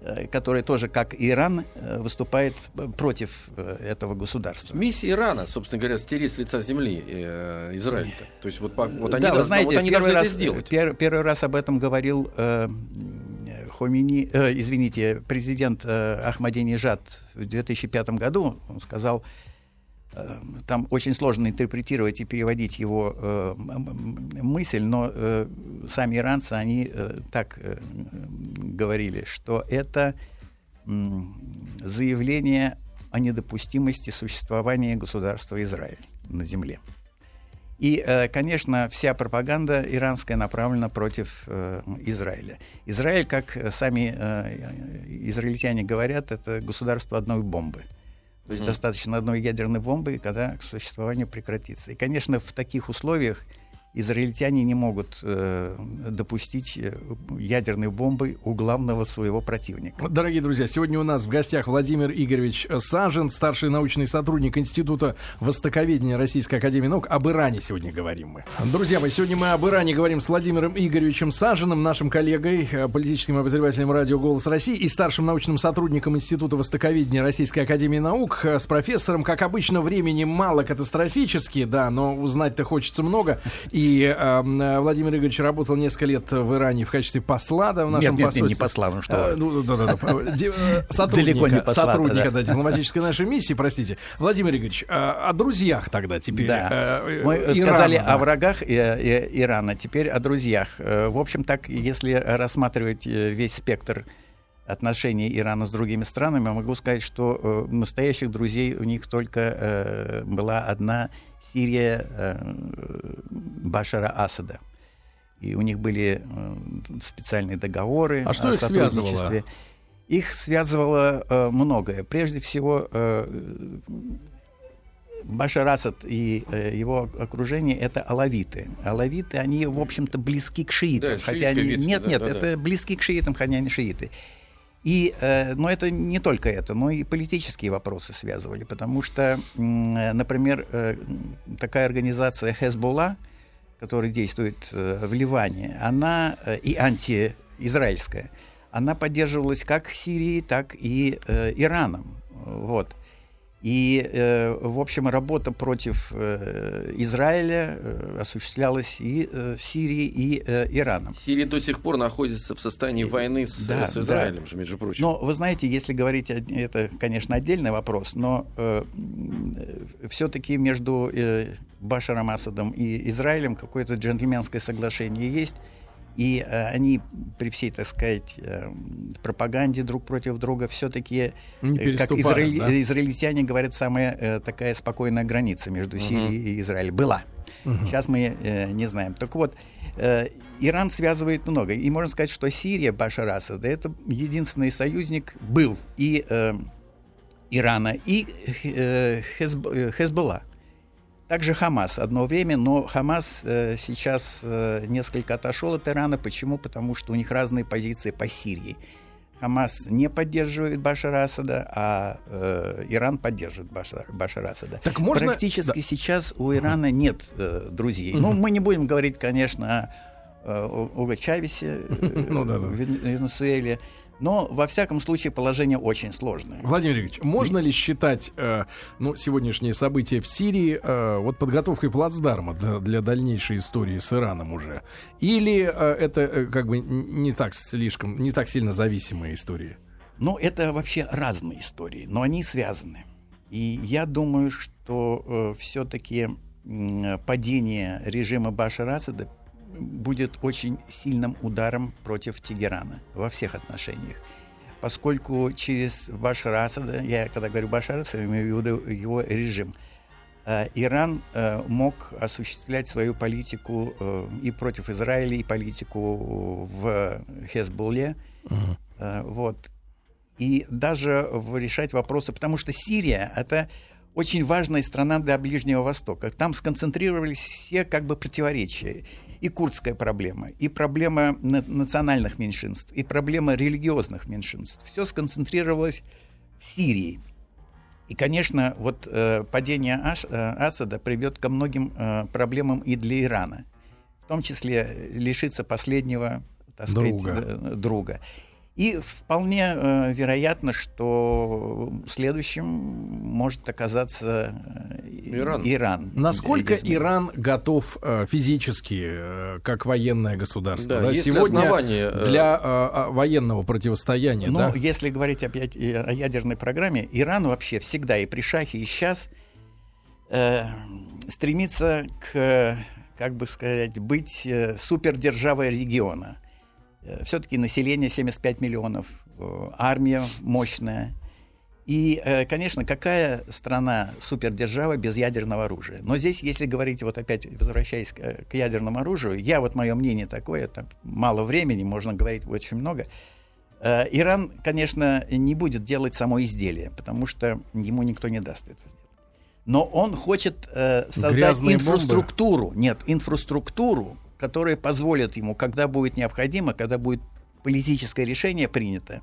э, 0.00 0.26
который 0.26 0.62
тоже, 0.62 0.88
как 0.88 1.14
и 1.14 1.30
Иран, 1.30 1.64
э, 1.74 1.98
выступает 1.98 2.54
против 2.96 3.48
этого 3.56 4.14
государства. 4.14 4.76
Миссия 4.76 5.10
Ирана, 5.10 5.46
собственно 5.46 5.80
говоря, 5.80 5.98
стереть 5.98 6.32
с 6.32 6.38
лица 6.38 6.60
земли 6.60 7.04
э, 7.06 7.72
Израиль-то. 7.74 8.24
То 8.42 8.46
есть 8.48 8.60
вот, 8.60 8.72
вот 8.76 9.14
они, 9.14 9.22
да, 9.22 9.30
должны, 9.30 9.46
знаете, 9.46 9.66
вот 9.66 9.76
они 9.76 9.90
должны 9.90 10.12
раз, 10.12 10.26
это 10.26 10.34
сделать. 10.34 10.68
Пер, 10.68 10.94
первый 10.94 11.22
раз 11.22 11.42
об 11.42 11.54
этом 11.54 11.78
говорил 11.78 12.30
э, 12.36 12.68
Хомини, 13.78 14.28
э, 14.32 14.52
извините, 14.58 15.22
президент 15.28 15.84
э, 15.84 16.14
Ахмадинежад 16.24 17.00
в 17.34 17.44
2005 17.44 18.10
году 18.10 18.58
он 18.68 18.80
сказал, 18.80 19.22
э, 20.14 20.40
там 20.66 20.86
очень 20.90 21.14
сложно 21.14 21.48
интерпретировать 21.48 22.20
и 22.20 22.24
переводить 22.24 22.78
его 22.78 23.14
э, 23.16 23.54
мысль, 24.42 24.82
но 24.82 25.10
э, 25.12 25.46
сами 25.90 26.16
иранцы, 26.16 26.54
они 26.54 26.90
э, 26.90 27.18
так 27.30 27.58
э, 27.58 27.78
говорили, 28.56 29.24
что 29.26 29.64
это 29.68 30.14
э, 30.86 30.90
заявление 31.80 32.78
о 33.10 33.18
недопустимости 33.18 34.10
существования 34.10 34.96
государства 34.96 35.62
Израиль 35.62 36.06
на 36.30 36.44
земле. 36.44 36.80
И, 37.78 38.02
э, 38.04 38.28
конечно, 38.28 38.88
вся 38.88 39.12
пропаганда 39.12 39.84
иранская 39.86 40.36
направлена 40.36 40.88
против 40.88 41.44
э, 41.46 41.82
Израиля. 42.06 42.58
Израиль, 42.86 43.26
как 43.26 43.56
сами 43.70 44.14
э, 44.16 45.28
израильтяне 45.28 45.82
говорят, 45.82 46.32
это 46.32 46.60
государство 46.62 47.18
одной 47.18 47.42
бомбы. 47.42 47.82
То 48.46 48.52
есть 48.52 48.62
mm. 48.62 48.66
достаточно 48.66 49.16
одной 49.18 49.40
ядерной 49.40 49.80
бомбы, 49.80 50.18
когда 50.18 50.56
существование 50.62 51.26
прекратится. 51.26 51.92
И, 51.92 51.94
конечно, 51.94 52.40
в 52.40 52.52
таких 52.52 52.88
условиях 52.88 53.42
израильтяне 53.96 54.62
не 54.62 54.74
могут 54.74 55.18
э, 55.22 55.74
допустить 56.10 56.76
э, 56.76 56.92
ядерной 57.38 57.88
бомбы 57.88 58.36
у 58.44 58.52
главного 58.52 59.04
своего 59.04 59.40
противника. 59.40 60.08
Дорогие 60.08 60.42
друзья, 60.42 60.66
сегодня 60.66 61.00
у 61.00 61.02
нас 61.02 61.24
в 61.24 61.28
гостях 61.28 61.66
Владимир 61.66 62.12
Игоревич 62.12 62.68
Сажен, 62.78 63.30
старший 63.30 63.70
научный 63.70 64.06
сотрудник 64.06 64.58
Института 64.58 65.16
Востоковедения 65.40 66.18
Российской 66.18 66.56
Академии 66.56 66.88
Наук. 66.88 67.06
Об 67.08 67.26
Иране 67.26 67.62
сегодня 67.62 67.90
говорим 67.90 68.28
мы. 68.28 68.44
Друзья 68.70 69.00
мои, 69.00 69.08
сегодня 69.08 69.36
мы 69.36 69.52
об 69.52 69.64
Иране 69.66 69.94
говорим 69.94 70.20
с 70.20 70.28
Владимиром 70.28 70.74
Игоревичем 70.76 71.32
Саженым, 71.32 71.82
нашим 71.82 72.10
коллегой, 72.10 72.68
э, 72.70 72.88
политическим 72.88 73.38
обозревателем 73.38 73.90
радио 73.90 74.18
«Голос 74.18 74.46
России» 74.46 74.76
и 74.76 74.88
старшим 74.90 75.24
научным 75.24 75.56
сотрудником 75.56 76.16
Института 76.16 76.58
Востоковедения 76.58 77.22
Российской 77.22 77.60
Академии 77.60 77.98
Наук, 77.98 78.40
э, 78.44 78.58
с 78.58 78.66
профессором, 78.66 79.24
как 79.24 79.40
обычно, 79.40 79.80
времени 79.80 80.24
мало 80.24 80.64
катастрофически, 80.64 81.64
да, 81.64 81.88
но 81.90 82.14
узнать-то 82.14 82.62
хочется 82.64 83.02
много. 83.02 83.40
И 83.70 83.85
и 83.86 84.02
э, 84.02 84.80
Владимир 84.80 85.14
Игоревич 85.14 85.38
работал 85.38 85.76
несколько 85.76 86.06
лет 86.06 86.30
в 86.32 86.54
Иране 86.54 86.84
в 86.84 86.90
качестве 86.90 87.20
посла, 87.20 87.72
да, 87.72 87.86
в 87.86 87.90
нашем 87.90 88.16
нет, 88.16 88.26
посольстве. 88.26 88.42
Нет, 88.42 88.50
не 88.50 88.56
посла, 88.56 88.90
ну 88.90 89.02
что. 89.02 89.32
А, 89.32 89.36
ну, 89.36 89.62
да, 89.62 89.76
да, 89.76 89.86
да, 89.86 89.94
э, 89.94 90.82
сотрудника, 90.90 91.46
не 91.46 91.62
посла, 91.62 91.92
сотрудника 91.92 92.30
да. 92.30 92.42
Да, 92.42 92.42
дипломатической 92.42 93.00
нашей 93.00 93.26
миссии, 93.26 93.54
простите. 93.54 93.96
Владимир 94.18 94.50
Игоревич, 94.50 94.84
а, 94.88 95.28
о 95.28 95.32
друзьях 95.32 95.88
тогда 95.90 96.18
теперь. 96.18 96.48
Да. 96.48 97.02
Э, 97.04 97.22
Мы 97.24 97.36
Ирана, 97.36 97.54
сказали 97.54 97.96
да. 97.98 98.14
о 98.14 98.18
врагах 98.18 98.62
Ирана, 98.62 99.76
теперь 99.76 100.08
о 100.08 100.18
друзьях. 100.18 100.68
В 100.78 101.18
общем, 101.18 101.44
так, 101.44 101.68
если 101.68 102.12
рассматривать 102.12 103.06
весь 103.06 103.54
спектр 103.54 104.04
отношений 104.66 105.36
Ирана 105.38 105.66
с 105.66 105.70
другими 105.70 106.04
странами, 106.04 106.50
могу 106.50 106.74
сказать, 106.74 107.02
что 107.02 107.40
э, 107.70 107.72
настоящих 107.72 108.30
друзей 108.30 108.74
у 108.74 108.84
них 108.84 109.06
только 109.06 109.40
э, 109.40 110.22
была 110.24 110.60
одна 110.60 111.10
Сирия 111.56 112.06
э, 112.10 112.36
Башара 113.30 114.08
Асада. 114.08 114.60
И 115.40 115.54
у 115.54 115.62
них 115.62 115.78
были 115.78 116.20
э, 116.22 116.56
специальные 117.02 117.56
договоры. 117.56 118.24
А 118.26 118.34
что 118.34 118.52
их 118.52 118.60
связывало? 118.60 119.42
Их 120.06 120.34
связывало 120.34 121.24
э, 121.28 121.48
многое. 121.50 122.04
Прежде 122.04 122.40
всего, 122.40 122.88
э, 122.92 123.78
Башар 125.24 125.66
Асад 125.66 126.04
и 126.04 126.44
э, 126.50 126.76
его 126.76 127.08
окружение 127.18 127.78
это 127.78 128.02
алавиты. 128.02 128.68
Алавиты, 128.84 129.38
они, 129.38 129.64
в 129.64 129.80
общем-то, 129.80 130.18
близки 130.18 130.62
к 130.62 130.72
шиитам. 130.72 131.16
Да, 131.16 131.18
хотя 131.18 131.48
они... 131.48 131.76
Нет, 131.76 132.02
да, 132.02 132.10
нет, 132.10 132.22
да, 132.22 132.28
это 132.28 132.50
да. 132.50 132.56
близки 132.58 132.96
к 132.96 133.02
шиитам, 133.02 133.32
хотя 133.32 133.56
они 133.56 133.70
шииты. 133.70 134.10
И, 134.84 135.14
э, 135.20 135.54
но 135.54 135.68
это 135.68 135.90
не 135.90 136.18
только 136.18 136.48
это, 136.48 136.74
но 136.74 136.90
и 136.90 137.02
политические 137.02 137.70
вопросы 137.70 138.12
связывали, 138.12 138.64
потому 138.64 139.02
что, 139.02 139.40
например, 139.56 140.66
э, 140.70 140.96
такая 141.58 141.86
организация 141.86 142.52
Хезболла, 142.52 143.16
которая 143.80 144.10
действует 144.10 144.70
в 144.72 145.12
Ливане, 145.12 145.78
она 145.82 146.38
и 146.62 146.76
антиизраильская, 146.76 148.30
она 148.70 148.94
поддерживалась 148.94 149.64
как 149.64 149.90
Сирией, 149.90 150.40
так 150.40 150.74
и 150.74 151.20
Ираном. 151.28 152.16
Вот. 152.30 152.94
И, 153.66 154.08
э, 154.12 154.56
в 154.60 154.78
общем, 154.78 155.08
работа 155.08 155.50
против 155.50 156.12
э, 156.12 156.92
Израиля 156.98 157.76
э, 157.76 158.18
осуществлялась 158.20 159.00
и 159.00 159.28
э, 159.32 159.56
Сирией, 159.58 160.06
и 160.06 160.40
э, 160.46 160.68
Ираном. 160.70 161.16
Сирия 161.16 161.46
до 161.46 161.58
сих 161.58 161.80
пор 161.80 161.96
находится 161.96 162.54
в 162.54 162.60
состоянии 162.60 163.02
войны 163.02 163.44
с, 163.44 163.66
да, 163.66 163.88
с 163.88 163.96
Израилем, 163.96 164.44
да. 164.44 164.46
же, 164.46 164.56
между 164.56 164.78
прочим. 164.78 165.02
Но, 165.02 165.18
вы 165.18 165.34
знаете, 165.34 165.66
если 165.66 165.92
говорить, 165.94 166.30
это, 166.30 166.90
конечно, 167.00 167.34
отдельный 167.34 167.72
вопрос, 167.72 168.14
но 168.14 168.46
э, 168.56 168.84
все-таки 170.10 170.58
между 170.58 171.10
э, 171.12 171.54
Башаром 171.80 172.30
Асадом 172.30 172.70
и 172.70 173.10
Израилем 173.10 173.56
какое-то 173.56 173.94
джентльменское 173.94 174.60
соглашение 174.60 175.28
есть. 175.28 175.56
И 176.16 176.44
э, 176.46 176.68
они 176.68 177.00
при 177.38 177.50
всей, 177.50 177.70
так 177.70 177.86
сказать, 177.86 178.34
э, 178.38 178.70
пропаганде 179.22 179.82
друг 179.82 180.04
против 180.04 180.38
друга 180.38 180.66
все-таки, 180.68 181.32
э, 181.62 181.96
как 181.96 182.12
израиль, 182.12 182.58
да? 182.58 182.82
израильтяне 182.82 183.42
говорят, 183.42 183.74
самая 183.74 184.16
э, 184.18 184.40
такая 184.40 184.74
спокойная 184.74 185.24
граница 185.24 185.70
между 185.70 185.98
Сирией 185.98 186.26
угу. 186.26 186.48
и 186.48 186.60
Израилем 186.60 186.96
была. 186.96 187.22
Угу. 187.64 187.86
Сейчас 187.86 188.08
мы 188.08 188.36
э, 188.42 188.70
не 188.72 188.86
знаем. 188.86 189.14
Так 189.14 189.34
вот, 189.34 189.54
э, 189.96 190.28
Иран 190.60 190.90
связывает 190.90 191.46
много. 191.46 191.74
И 191.74 191.90
можно 191.90 192.10
сказать, 192.10 192.30
что 192.30 192.50
Сирия 192.50 192.92
Башар 192.92 193.28
Асада 193.28 193.68
это 193.68 193.92
единственный 194.06 194.70
союзник 194.70 195.34
был 195.40 195.76
и 195.96 196.24
э, 196.28 196.54
Ирана, 197.50 197.96
и 198.06 198.26
э, 198.64 199.22
Хезб, 199.38 199.66
э, 199.66 199.90
Хезболла. 199.92 200.42
Также 201.28 201.54
Хамас 201.54 201.98
одно 201.98 202.26
время, 202.26 202.56
но 202.56 202.86
Хамас 202.86 203.40
э, 203.42 203.76
сейчас 203.76 204.40
э, 204.42 204.84
несколько 204.86 205.34
отошел 205.34 205.74
от 205.74 205.88
Ирана. 205.88 206.18
Почему? 206.18 206.56
Потому 206.56 206.94
что 206.94 207.12
у 207.12 207.16
них 207.16 207.32
разные 207.32 207.64
позиции 207.64 208.12
по 208.12 208.28
Сирии. 208.28 208.76
Хамас 209.40 209.86
не 209.86 210.08
поддерживает 210.08 210.80
Башара 210.80 211.24
Асада, 211.24 211.68
а 211.74 212.20
э, 212.26 212.84
Иран 212.88 213.18
поддерживает 213.18 213.72
Башар, 213.72 214.06
Башара 214.08 214.50
Асада. 214.50 214.80
Так 214.82 215.00
можно... 215.00 215.26
Практически 215.26 215.74
да. 215.74 215.82
сейчас 215.82 216.32
у 216.38 216.54
Ирана 216.54 216.92
нет 216.92 217.30
э, 217.36 217.68
друзей. 217.70 218.12
Угу. 218.14 218.20
Ну, 218.20 218.32
мы 218.32 218.52
не 218.52 218.60
будем 218.60 218.86
говорить, 218.86 219.18
конечно, 219.18 219.92
о 220.44 220.88
Уго 220.94 221.16
Чавесе 221.16 221.80
э, 221.88 222.24
ну, 222.28 222.44
да, 222.44 222.58
да. 222.58 222.68
Венесуэле. 222.68 223.80
Но, 224.18 224.48
во 224.50 224.66
всяком 224.66 225.00
случае, 225.00 225.30
положение 225.30 225.78
очень 225.78 226.12
сложное. 226.12 226.60
Владимир 226.62 226.96
Ильич, 226.98 227.20
можно 227.22 227.58
ли 227.58 227.70
считать 227.70 228.32
э, 228.36 228.64
ну, 228.98 229.14
сегодняшние 229.16 229.74
события 229.74 230.20
в 230.20 230.26
Сирии 230.26 230.80
э, 230.82 231.18
вот 231.18 231.38
подготовкой 231.38 231.90
плацдарма 231.90 232.54
для, 232.54 232.78
для 232.78 233.00
дальнейшей 233.02 233.58
истории 233.58 233.98
с 233.98 234.12
Ираном 234.12 234.52
уже? 234.52 234.82
Или 235.20 235.62
э, 235.62 235.92
это 235.92 236.22
э, 236.22 236.46
как 236.46 236.66
бы 236.66 236.78
не 236.78 237.32
так 237.32 237.54
слишком, 237.54 238.16
не 238.16 238.32
так 238.32 238.48
сильно 238.48 238.72
зависимые 238.72 239.34
истории? 239.34 239.76
Ну, 240.18 240.38
это 240.38 240.72
вообще 240.72 241.06
разные 241.10 241.60
истории, 241.60 242.06
но 242.08 242.22
они 242.22 242.42
связаны. 242.42 243.04
И 243.50 243.80
я 243.82 244.06
думаю, 244.06 244.50
что 244.50 245.24
э, 245.26 245.54
все-таки 245.58 246.28
э, 246.64 247.18
падение 247.18 248.00
режима 248.04 248.50
Башара 248.50 248.96
Асада 248.96 249.28
будет 249.78 250.38
очень 250.42 250.78
сильным 250.88 251.36
ударом 251.42 251.92
против 252.04 252.40
Тегерана 252.40 253.00
во 253.14 253.30
всех 253.30 253.54
отношениях. 253.54 254.16
Поскольку 254.80 255.50
через 255.52 256.10
Башара 256.10 256.64
Асада, 256.64 257.00
я 257.02 257.28
когда 257.28 257.48
говорю 257.48 257.68
Башар 257.68 258.00
Асад, 258.00 258.20
имею 258.20 258.56
в 258.56 258.66
виду 258.66 258.88
его 258.88 259.20
режим, 259.22 259.74
э, 260.44 260.68
Иран 260.74 261.22
э, 261.32 261.62
мог 261.66 262.12
осуществлять 262.20 262.86
свою 262.86 263.14
политику 263.14 263.94
э, 263.98 264.28
и 264.42 264.50
против 264.50 264.90
Израиля, 264.90 265.36
и 265.36 265.42
политику 265.42 266.66
в 266.66 267.20
Хезболле. 267.52 268.16
Uh-huh. 268.44 269.22
Вот. 269.24 269.70
И 270.38 270.66
даже 270.70 271.28
решать 271.54 271.92
вопросы, 271.92 272.32
потому 272.32 272.56
что 272.56 272.72
Сирия— 272.72 273.32
это 273.36 273.68
очень 274.14 274.44
важная 274.44 274.82
страна 274.82 275.18
для 275.18 275.36
Ближнего 275.38 275.82
Востока. 275.82 276.30
Там 276.30 276.54
сконцентрировались 276.54 277.38
все 277.38 277.84
как 277.84 278.04
бы 278.04 278.16
противоречия 278.16 279.04
и 279.40 279.48
курдская 279.48 279.94
проблема, 279.94 280.50
и 280.50 280.68
проблема 280.68 281.36
национальных 281.40 282.38
меньшинств, 282.38 282.92
и 282.92 283.02
проблема 283.02 283.54
религиозных 283.54 284.26
меньшинств. 284.26 284.84
Все 284.90 285.04
сконцентрировалось 285.04 286.02
в 286.58 286.76
Сирии. 286.76 287.20
И, 288.08 288.14
конечно, 288.14 288.74
вот 288.78 289.08
э, 289.10 289.44
падение 289.50 289.96
Аш, 289.96 290.24
э, 290.24 290.28
Асада 290.28 290.98
приведет 290.98 291.38
ко 291.38 291.48
многим 291.48 291.92
э, 291.96 292.26
проблемам 292.32 292.78
и 292.80 292.94
для 292.94 293.24
Ирана, 293.24 293.64
в 294.24 294.28
том 294.28 294.42
числе 294.42 295.10
лишиться 295.12 295.64
последнего 295.64 296.42
так 296.76 296.88
друга. 296.90 297.18
сказать, 297.18 297.58
э, 297.62 297.74
друга. 297.74 298.20
И 298.76 299.00
вполне 299.02 299.72
э, 299.74 300.12
вероятно, 300.12 300.74
что 300.74 301.90
следующим 302.06 302.66
может 302.66 303.66
оказаться 303.70 304.54
э, 305.02 305.08
Иран. 305.24 305.62
Иран. 305.64 306.10
Насколько 306.14 306.74
Иран 306.74 307.30
готов 307.34 307.96
э, 308.02 308.26
физически, 308.30 309.02
э, 309.06 309.58
как 309.62 309.86
военное 309.86 310.36
государство? 310.36 311.00
Да, 311.00 311.06
да, 311.06 311.14
сегодня 311.14 311.60
основания, 311.60 312.10
э... 312.12 312.24
для 312.26 312.60
э, 312.62 313.10
военного 313.12 313.62
противостояния. 313.62 314.48
Ну, 314.48 314.58
да? 314.58 314.72
если 314.74 315.08
говорить 315.08 315.42
опять 315.42 315.74
о 315.74 316.12
ядерной 316.12 316.58
программе, 316.58 317.08
Иран 317.12 317.48
вообще 317.48 317.78
всегда 317.78 318.18
и 318.18 318.26
при 318.26 318.42
шахе, 318.42 318.76
и 318.76 318.84
сейчас 318.84 319.30
э, 320.28 320.64
стремится 321.28 322.06
к, 322.30 322.76
как 323.16 323.36
бы 323.36 323.46
сказать, 323.46 323.98
быть 323.98 324.42
э, 324.44 324.76
супердержавой 324.76 325.70
региона 325.70 326.36
все-таки 327.24 327.58
население 327.58 328.10
75 328.10 328.60
миллионов, 328.60 329.06
э, 329.38 329.68
армия 329.78 330.24
мощная. 330.40 331.14
И, 331.86 332.20
э, 332.24 332.46
конечно, 332.46 332.84
какая 332.84 333.44
страна 333.48 334.10
супердержава 334.20 334.96
без 334.96 335.16
ядерного 335.16 335.66
оружия? 335.66 336.00
Но 336.02 336.16
здесь, 336.16 336.42
если 336.42 336.66
говорить, 336.66 337.02
вот 337.02 337.16
опять 337.16 337.46
возвращаясь 337.46 338.12
к, 338.12 338.52
ядерному 338.52 338.98
оружию, 338.98 339.38
я 339.38 339.60
вот 339.60 339.74
мое 339.74 339.94
мнение 339.94 340.26
такое, 340.26 340.66
там 340.66 340.88
мало 341.04 341.44
времени, 341.44 341.84
можно 341.84 342.12
говорить 342.12 342.46
очень 342.48 342.76
много. 342.76 343.06
Иран, 343.80 344.50
конечно, 344.64 345.24
не 345.30 345.54
будет 345.54 345.84
делать 345.84 346.14
само 346.14 346.42
изделие, 346.42 346.90
потому 346.96 347.26
что 347.26 347.60
ему 347.74 348.02
никто 348.02 348.28
не 348.28 348.40
даст 348.40 348.64
это 348.64 348.80
сделать. 348.80 348.96
Но 349.64 349.84
он 349.84 350.16
хочет 350.16 350.68
создать 350.72 351.34
Грязные 351.34 351.76
инфраструктуру, 351.76 352.68
бомбы. 352.68 352.80
нет, 352.80 352.98
инфраструктуру, 353.06 354.16
которые 354.38 354.76
позволят 354.76 355.36
ему, 355.36 355.54
когда 355.54 355.88
будет 355.88 356.16
необходимо, 356.16 356.72
когда 356.72 356.98
будет 356.98 357.20
политическое 357.62 358.24
решение 358.24 358.68
принято, 358.68 359.22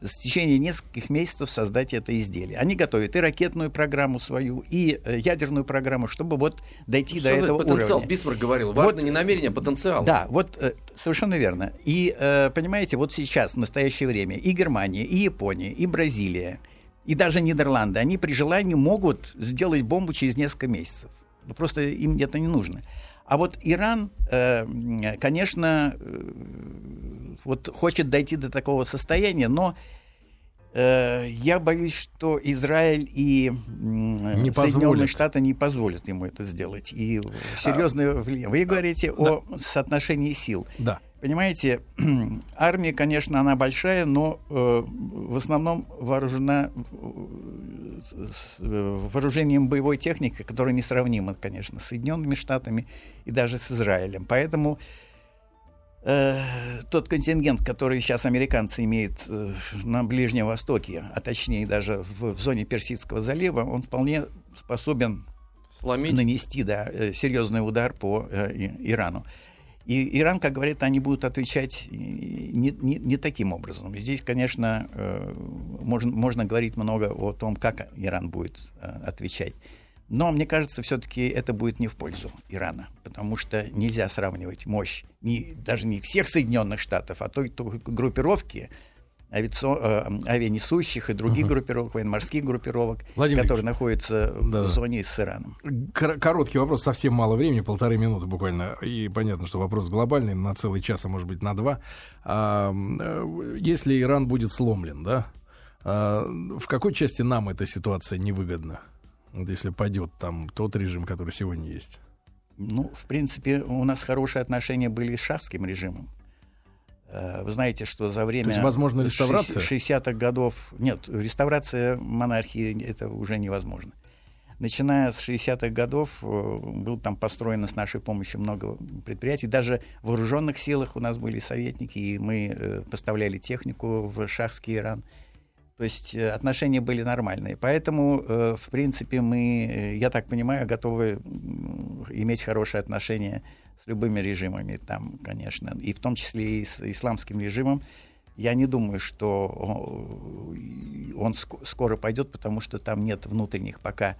в 0.00 0.08
течение 0.08 0.58
нескольких 0.58 1.10
месяцев 1.10 1.50
создать 1.50 1.94
это 1.94 2.18
изделие. 2.18 2.58
Они 2.58 2.74
готовят 2.74 3.14
и 3.16 3.20
ракетную 3.20 3.70
программу 3.70 4.18
свою, 4.18 4.64
и 4.68 5.00
э, 5.04 5.18
ядерную 5.18 5.64
программу, 5.64 6.08
чтобы 6.08 6.36
вот 6.36 6.62
дойти 6.86 7.20
Что 7.20 7.28
до 7.28 7.34
этого 7.36 7.58
потенциал? 7.58 7.98
уровня. 7.98 8.08
Бисмарк 8.08 8.38
говорил, 8.38 8.72
важно 8.72 8.96
вот, 8.96 9.04
не 9.04 9.10
намерение, 9.10 9.50
а 9.50 9.52
потенциал. 9.52 10.04
Да, 10.04 10.26
вот 10.28 10.56
э, 10.58 10.72
совершенно 10.96 11.34
верно. 11.34 11.72
И 11.84 12.14
э, 12.18 12.50
понимаете, 12.50 12.96
вот 12.96 13.12
сейчас, 13.12 13.54
в 13.54 13.58
настоящее 13.58 14.08
время, 14.08 14.36
и 14.36 14.50
Германия, 14.52 15.04
и 15.04 15.16
Япония, 15.16 15.70
и 15.70 15.86
Бразилия, 15.86 16.58
и 17.04 17.14
даже 17.14 17.40
Нидерланды, 17.40 18.00
они 18.00 18.18
при 18.18 18.32
желании 18.32 18.74
могут 18.74 19.34
сделать 19.38 19.82
бомбу 19.82 20.12
через 20.12 20.36
несколько 20.36 20.66
месяцев. 20.66 21.10
Просто 21.56 21.82
им 21.82 22.18
это 22.18 22.38
не 22.38 22.48
нужно. 22.48 22.82
А 23.24 23.36
вот 23.36 23.58
Иран, 23.62 24.10
э, 24.30 25.16
конечно, 25.18 25.96
э, 25.98 26.32
вот 27.44 27.68
хочет 27.74 28.10
дойти 28.10 28.36
до 28.36 28.50
такого 28.50 28.84
состояния, 28.84 29.48
но 29.48 29.74
э, 30.74 31.26
я 31.28 31.58
боюсь, 31.58 31.94
что 31.94 32.38
Израиль 32.42 33.08
и 33.10 33.50
не 33.66 34.52
Соединенные 34.52 35.06
Штаты 35.06 35.40
не 35.40 35.54
позволят 35.54 36.06
ему 36.06 36.26
это 36.26 36.44
сделать. 36.44 36.92
И 36.92 37.20
серьезное 37.58 38.10
а, 38.10 38.22
влияние. 38.22 38.48
Вы 38.50 38.64
говорите 38.64 39.10
да. 39.12 39.32
о 39.32 39.44
соотношении 39.58 40.34
сил. 40.34 40.66
Да. 40.78 41.00
Понимаете, 41.24 41.80
армия, 42.54 42.92
конечно, 42.92 43.40
она 43.40 43.56
большая, 43.56 44.04
но 44.04 44.40
э, 44.50 44.84
в 44.86 45.36
основном 45.38 45.86
вооружена 45.98 46.70
с, 48.02 48.56
э, 48.58 49.08
вооружением 49.10 49.70
боевой 49.70 49.96
техники, 49.96 50.42
которая 50.42 50.74
несравнима, 50.74 51.32
конечно, 51.32 51.80
с 51.80 51.84
Соединенными 51.84 52.34
Штатами 52.34 52.86
и 53.24 53.30
даже 53.30 53.56
с 53.56 53.72
Израилем. 53.72 54.26
Поэтому 54.26 54.78
э, 56.02 56.42
тот 56.90 57.08
контингент, 57.08 57.64
который 57.64 58.02
сейчас 58.02 58.26
американцы 58.26 58.84
имеют 58.84 59.24
э, 59.26 59.54
на 59.82 60.04
Ближнем 60.04 60.44
Востоке, 60.44 61.06
а 61.14 61.22
точнее 61.22 61.66
даже 61.66 62.04
в, 62.18 62.34
в 62.34 62.38
зоне 62.38 62.66
Персидского 62.66 63.22
залива, 63.22 63.64
он 63.64 63.80
вполне 63.80 64.26
способен 64.58 65.24
Сломить. 65.80 66.12
нанести 66.12 66.62
да, 66.64 66.86
э, 66.92 67.14
серьезный 67.14 67.66
удар 67.66 67.94
по 67.94 68.28
э, 68.30 68.52
Ирану. 68.80 69.24
И 69.86 70.18
Иран, 70.18 70.40
как 70.40 70.52
говорят, 70.52 70.82
они 70.82 70.98
будут 70.98 71.24
отвечать 71.24 71.88
не, 71.90 72.70
не, 72.70 72.96
не 72.96 73.16
таким 73.18 73.52
образом. 73.52 73.94
Здесь, 73.96 74.22
конечно, 74.22 74.88
э, 74.92 75.34
можно, 75.80 76.10
можно 76.10 76.44
говорить 76.46 76.76
много 76.76 77.12
о 77.12 77.32
том, 77.32 77.54
как 77.54 77.88
Иран 77.96 78.30
будет 78.30 78.58
э, 78.80 78.86
отвечать. 79.04 79.54
Но 80.08 80.30
мне 80.32 80.46
кажется, 80.46 80.82
все-таки 80.82 81.28
это 81.28 81.52
будет 81.52 81.80
не 81.80 81.88
в 81.88 81.96
пользу 81.96 82.30
Ирана, 82.48 82.88
потому 83.02 83.36
что 83.36 83.68
нельзя 83.70 84.08
сравнивать 84.08 84.66
мощь 84.66 85.04
не, 85.22 85.54
даже 85.54 85.86
не 85.86 86.00
всех 86.00 86.28
Соединенных 86.28 86.78
Штатов, 86.78 87.22
а 87.22 87.28
той, 87.28 87.48
той 87.48 87.80
группировки, 87.84 88.70
авиацион, 89.34 89.78
э, 89.80 90.30
авианесущих 90.30 91.10
и 91.10 91.12
других 91.12 91.46
uh-huh. 91.46 91.48
группировок, 91.48 91.94
военно-морских 91.94 92.44
группировок, 92.44 93.00
Владимир 93.16 93.42
которые 93.42 93.64
находятся 93.64 94.34
да. 94.40 94.62
в 94.62 94.66
зоне 94.68 95.02
с 95.02 95.18
Ираном. 95.18 95.56
Кор- 95.92 96.18
короткий 96.18 96.58
вопрос, 96.58 96.82
совсем 96.82 97.14
мало 97.14 97.34
времени, 97.34 97.60
полторы 97.60 97.98
минуты 97.98 98.26
буквально. 98.26 98.76
И 98.80 99.08
понятно, 99.08 99.46
что 99.46 99.58
вопрос 99.58 99.88
глобальный, 99.88 100.34
на 100.34 100.54
целый 100.54 100.80
час, 100.80 101.04
а 101.04 101.08
может 101.08 101.26
быть 101.26 101.42
на 101.42 101.56
два. 101.56 101.80
А, 102.22 102.72
э, 102.72 103.56
если 103.58 104.00
Иран 104.00 104.28
будет 104.28 104.52
сломлен, 104.52 105.02
да, 105.02 105.26
а, 105.82 106.24
в 106.24 106.66
какой 106.66 106.94
части 106.94 107.22
нам 107.22 107.48
эта 107.48 107.66
ситуация 107.66 108.18
невыгодна? 108.18 108.80
Вот 109.32 109.50
если 109.50 109.70
пойдет 109.70 110.12
там 110.20 110.48
тот 110.48 110.76
режим, 110.76 111.04
который 111.04 111.32
сегодня 111.32 111.72
есть. 111.72 111.98
Ну, 112.56 112.92
в 112.94 113.06
принципе, 113.06 113.62
у 113.62 113.82
нас 113.84 114.04
хорошие 114.04 114.42
отношения 114.42 114.88
были 114.88 115.16
с 115.16 115.20
шахским 115.20 115.66
режимом. 115.66 116.08
Э, 117.14 117.42
вы 117.42 117.52
знаете, 117.52 117.84
что 117.84 118.10
за 118.10 118.26
время... 118.26 118.44
То 118.44 118.50
есть, 118.50 118.62
возможно, 118.62 119.02
реставрация? 119.02 119.60
60-х 119.60 120.12
годов... 120.12 120.74
Нет, 120.78 121.08
реставрация 121.08 121.96
монархии— 121.96 122.84
это 122.86 123.08
уже 123.08 123.38
невозможно. 123.38 123.92
Начиная 124.58 125.12
с 125.12 125.20
60-х 125.20 125.68
годов 125.70 126.18
э, 126.22 126.26
был 126.26 126.98
там 126.98 127.16
построено 127.16 127.66
с 127.66 127.76
нашей 127.76 128.00
помощью 128.00 128.40
много 128.40 128.76
предприятий. 129.04 129.46
Даже 129.46 129.80
в 130.02 130.08
вооруженных 130.08 130.58
силах 130.58 130.96
у 130.96 131.00
нас 131.00 131.18
были 131.18 131.38
советники, 131.38 131.98
и 131.98 132.18
мы 132.18 132.52
э, 132.54 132.82
поставляли 132.90 133.38
технику 133.38 134.06
в 134.08 134.26
шахский 134.26 134.76
Иран. 134.76 135.04
То 135.76 135.84
есть 135.84 136.14
отношения 136.14 136.80
были 136.80 137.02
нормальные. 137.02 137.56
Поэтому, 137.56 138.22
в 138.22 138.70
принципе, 138.70 139.20
мы, 139.20 139.96
я 139.98 140.08
так 140.08 140.28
понимаю, 140.28 140.68
готовы 140.68 141.18
иметь 142.10 142.42
хорошие 142.42 142.78
отношения 142.78 143.42
с 143.42 143.63
любыми 143.86 144.20
режимами 144.20 144.76
там, 144.76 145.18
конечно, 145.18 145.76
и 145.80 145.92
в 145.92 146.00
том 146.00 146.14
числе 146.14 146.60
и 146.60 146.64
с 146.64 146.80
исламским 146.80 147.40
режимом. 147.40 147.82
Я 148.36 148.54
не 148.54 148.66
думаю, 148.66 148.98
что 148.98 149.46
он 151.16 151.34
скоро 151.64 151.96
пойдет, 151.96 152.32
потому 152.32 152.60
что 152.60 152.78
там 152.78 153.04
нет 153.04 153.26
внутренних 153.26 153.80
пока 153.80 154.16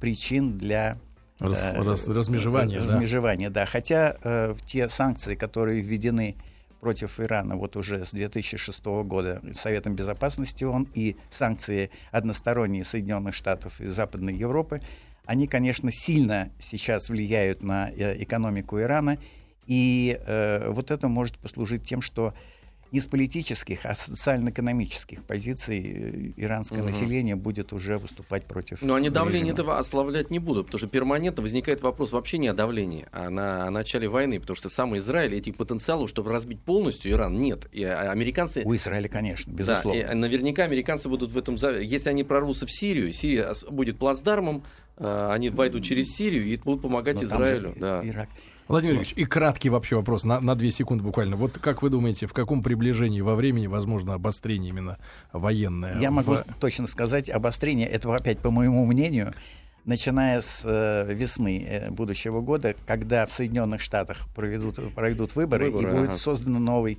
причин 0.00 0.58
для 0.58 0.98
Раз, 1.38 1.72
э, 1.74 1.82
раз, 1.82 2.06
размежевания. 2.06 2.78
Размежевания, 2.78 3.50
да. 3.50 3.62
да. 3.62 3.66
Хотя 3.66 4.16
э, 4.22 4.54
те 4.66 4.88
санкции, 4.88 5.34
которые 5.34 5.80
введены 5.80 6.36
против 6.80 7.20
Ирана 7.20 7.56
вот 7.56 7.76
уже 7.76 8.04
с 8.04 8.10
2006 8.10 8.84
года 8.84 9.40
Советом 9.54 9.94
Безопасности 9.94 10.64
он 10.64 10.88
и 10.94 11.16
санкции 11.30 11.90
односторонние 12.10 12.84
Соединенных 12.84 13.34
Штатов 13.34 13.80
и 13.80 13.88
Западной 13.88 14.34
Европы, 14.34 14.80
они, 15.24 15.46
конечно, 15.46 15.90
сильно 15.92 16.50
сейчас 16.58 17.08
влияют 17.08 17.62
на 17.62 17.90
э, 17.90 18.22
экономику 18.22 18.80
Ирана, 18.80 19.18
и 19.66 20.18
э, 20.26 20.70
вот 20.70 20.90
это 20.90 21.08
может 21.08 21.38
послужить 21.38 21.84
тем, 21.84 22.02
что 22.02 22.34
не 22.92 23.00
с 23.00 23.06
политических, 23.06 23.86
а 23.86 23.94
с 23.94 24.02
социально-экономических 24.02 25.24
позиций 25.24 25.80
э, 25.80 26.32
иранское 26.36 26.80
угу. 26.80 26.90
население 26.90 27.36
будет 27.36 27.72
уже 27.72 27.96
выступать 27.96 28.44
против. 28.44 28.82
Но 28.82 28.94
они 28.94 29.08
давление 29.08 29.54
этого 29.54 29.78
ославлять 29.78 30.30
не 30.30 30.38
будут, 30.38 30.66
потому 30.66 30.78
что 30.78 30.88
перманентно 30.88 31.42
возникает 31.42 31.80
вопрос 31.80 32.12
вообще 32.12 32.36
не 32.36 32.48
о 32.48 32.52
давлении, 32.52 33.06
а 33.10 33.30
на 33.30 33.66
о 33.66 33.70
начале 33.70 34.08
войны, 34.08 34.38
потому 34.38 34.56
что 34.56 34.68
сам 34.68 34.96
Израиль 34.98 35.34
этих 35.34 35.56
потенциалов, 35.56 36.10
чтобы 36.10 36.30
разбить 36.30 36.60
полностью 36.60 37.12
Иран, 37.12 37.38
нет. 37.38 37.66
И 37.72 37.82
а, 37.82 38.10
американцы... 38.10 38.62
У 38.62 38.74
Израиля, 38.74 39.08
конечно, 39.08 39.50
безусловно. 39.50 40.02
Да, 40.02 40.14
наверняка 40.14 40.64
американцы 40.64 41.08
будут 41.08 41.32
в 41.32 41.38
этом... 41.38 41.54
Если 41.54 42.10
они 42.10 42.24
прорвутся 42.24 42.66
в 42.66 42.72
Сирию, 42.72 43.12
Сирия 43.14 43.54
будет 43.70 43.98
плацдармом, 43.98 44.64
они 45.02 45.50
войдут 45.50 45.84
через 45.84 46.14
Сирию 46.14 46.44
и 46.44 46.56
будут 46.56 46.82
помогать 46.82 47.16
Но 47.16 47.24
Израилю. 47.24 47.74
Да. 47.76 48.00
Ирак. 48.04 48.28
Владимир 48.68 48.96
Ильич, 48.96 49.12
и 49.16 49.24
краткий 49.24 49.68
вообще 49.68 49.96
вопрос, 49.96 50.24
на, 50.24 50.40
на 50.40 50.54
две 50.54 50.70
секунды 50.70 51.04
буквально. 51.04 51.36
Вот 51.36 51.58
как 51.58 51.82
вы 51.82 51.90
думаете, 51.90 52.26
в 52.26 52.32
каком 52.32 52.62
приближении 52.62 53.20
во 53.20 53.34
времени 53.34 53.66
возможно 53.66 54.14
обострение 54.14 54.70
именно 54.70 54.98
военное? 55.32 55.98
Я 56.00 56.10
в... 56.10 56.14
могу 56.14 56.36
точно 56.60 56.86
сказать, 56.86 57.28
обострение, 57.28 57.88
это 57.88 58.14
опять 58.14 58.38
по 58.38 58.50
моему 58.50 58.86
мнению, 58.86 59.34
начиная 59.84 60.40
с 60.40 60.62
э, 60.64 61.12
весны 61.12 61.66
э, 61.68 61.90
будущего 61.90 62.40
года, 62.40 62.74
когда 62.86 63.26
в 63.26 63.32
Соединенных 63.32 63.80
Штатах 63.80 64.28
проведут, 64.34 64.94
проведут 64.94 65.34
выборы, 65.34 65.70
выборы 65.70 65.90
и 65.90 65.92
будет 65.92 66.10
ага. 66.10 66.18
создан 66.18 66.64
новый 66.64 66.98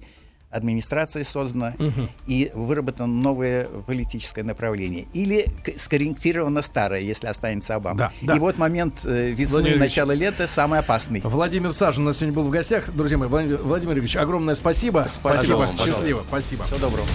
администрация 0.54 1.24
создана 1.24 1.74
угу. 1.80 2.08
и 2.28 2.51
выработано 2.54 3.08
новое 3.08 3.68
политическое 3.86 4.43
направление. 4.43 5.08
Или 5.14 5.47
скорректировано 5.78 6.62
старое, 6.62 7.01
если 7.01 7.28
останется 7.28 7.76
Обама. 7.76 7.97
Да, 7.97 8.12
да. 8.22 8.36
И 8.36 8.39
вот 8.39 8.58
момент 8.58 9.01
э, 9.04 9.32
весны, 9.32 9.76
начала 9.76 10.12
лета 10.12 10.47
самый 10.47 10.80
опасный. 10.80 11.22
Владимир 11.24 11.74
Сажин 11.74 12.04
у 12.04 12.06
нас 12.08 12.18
сегодня 12.18 12.36
был 12.36 12.43
в 12.43 12.49
гостях. 12.49 12.89
Друзья 12.93 13.18
мои, 13.18 13.28
Владимир, 13.28 13.97
Ильич, 13.97 14.16
огромное 14.16 14.56
спасибо. 14.56 15.08
Спасибо. 15.10 15.66
спасибо. 15.66 15.86
Счастливо. 15.86 16.24
Спасибо. 16.28 16.64
Всего 16.66 16.80
доброго. 16.80 17.08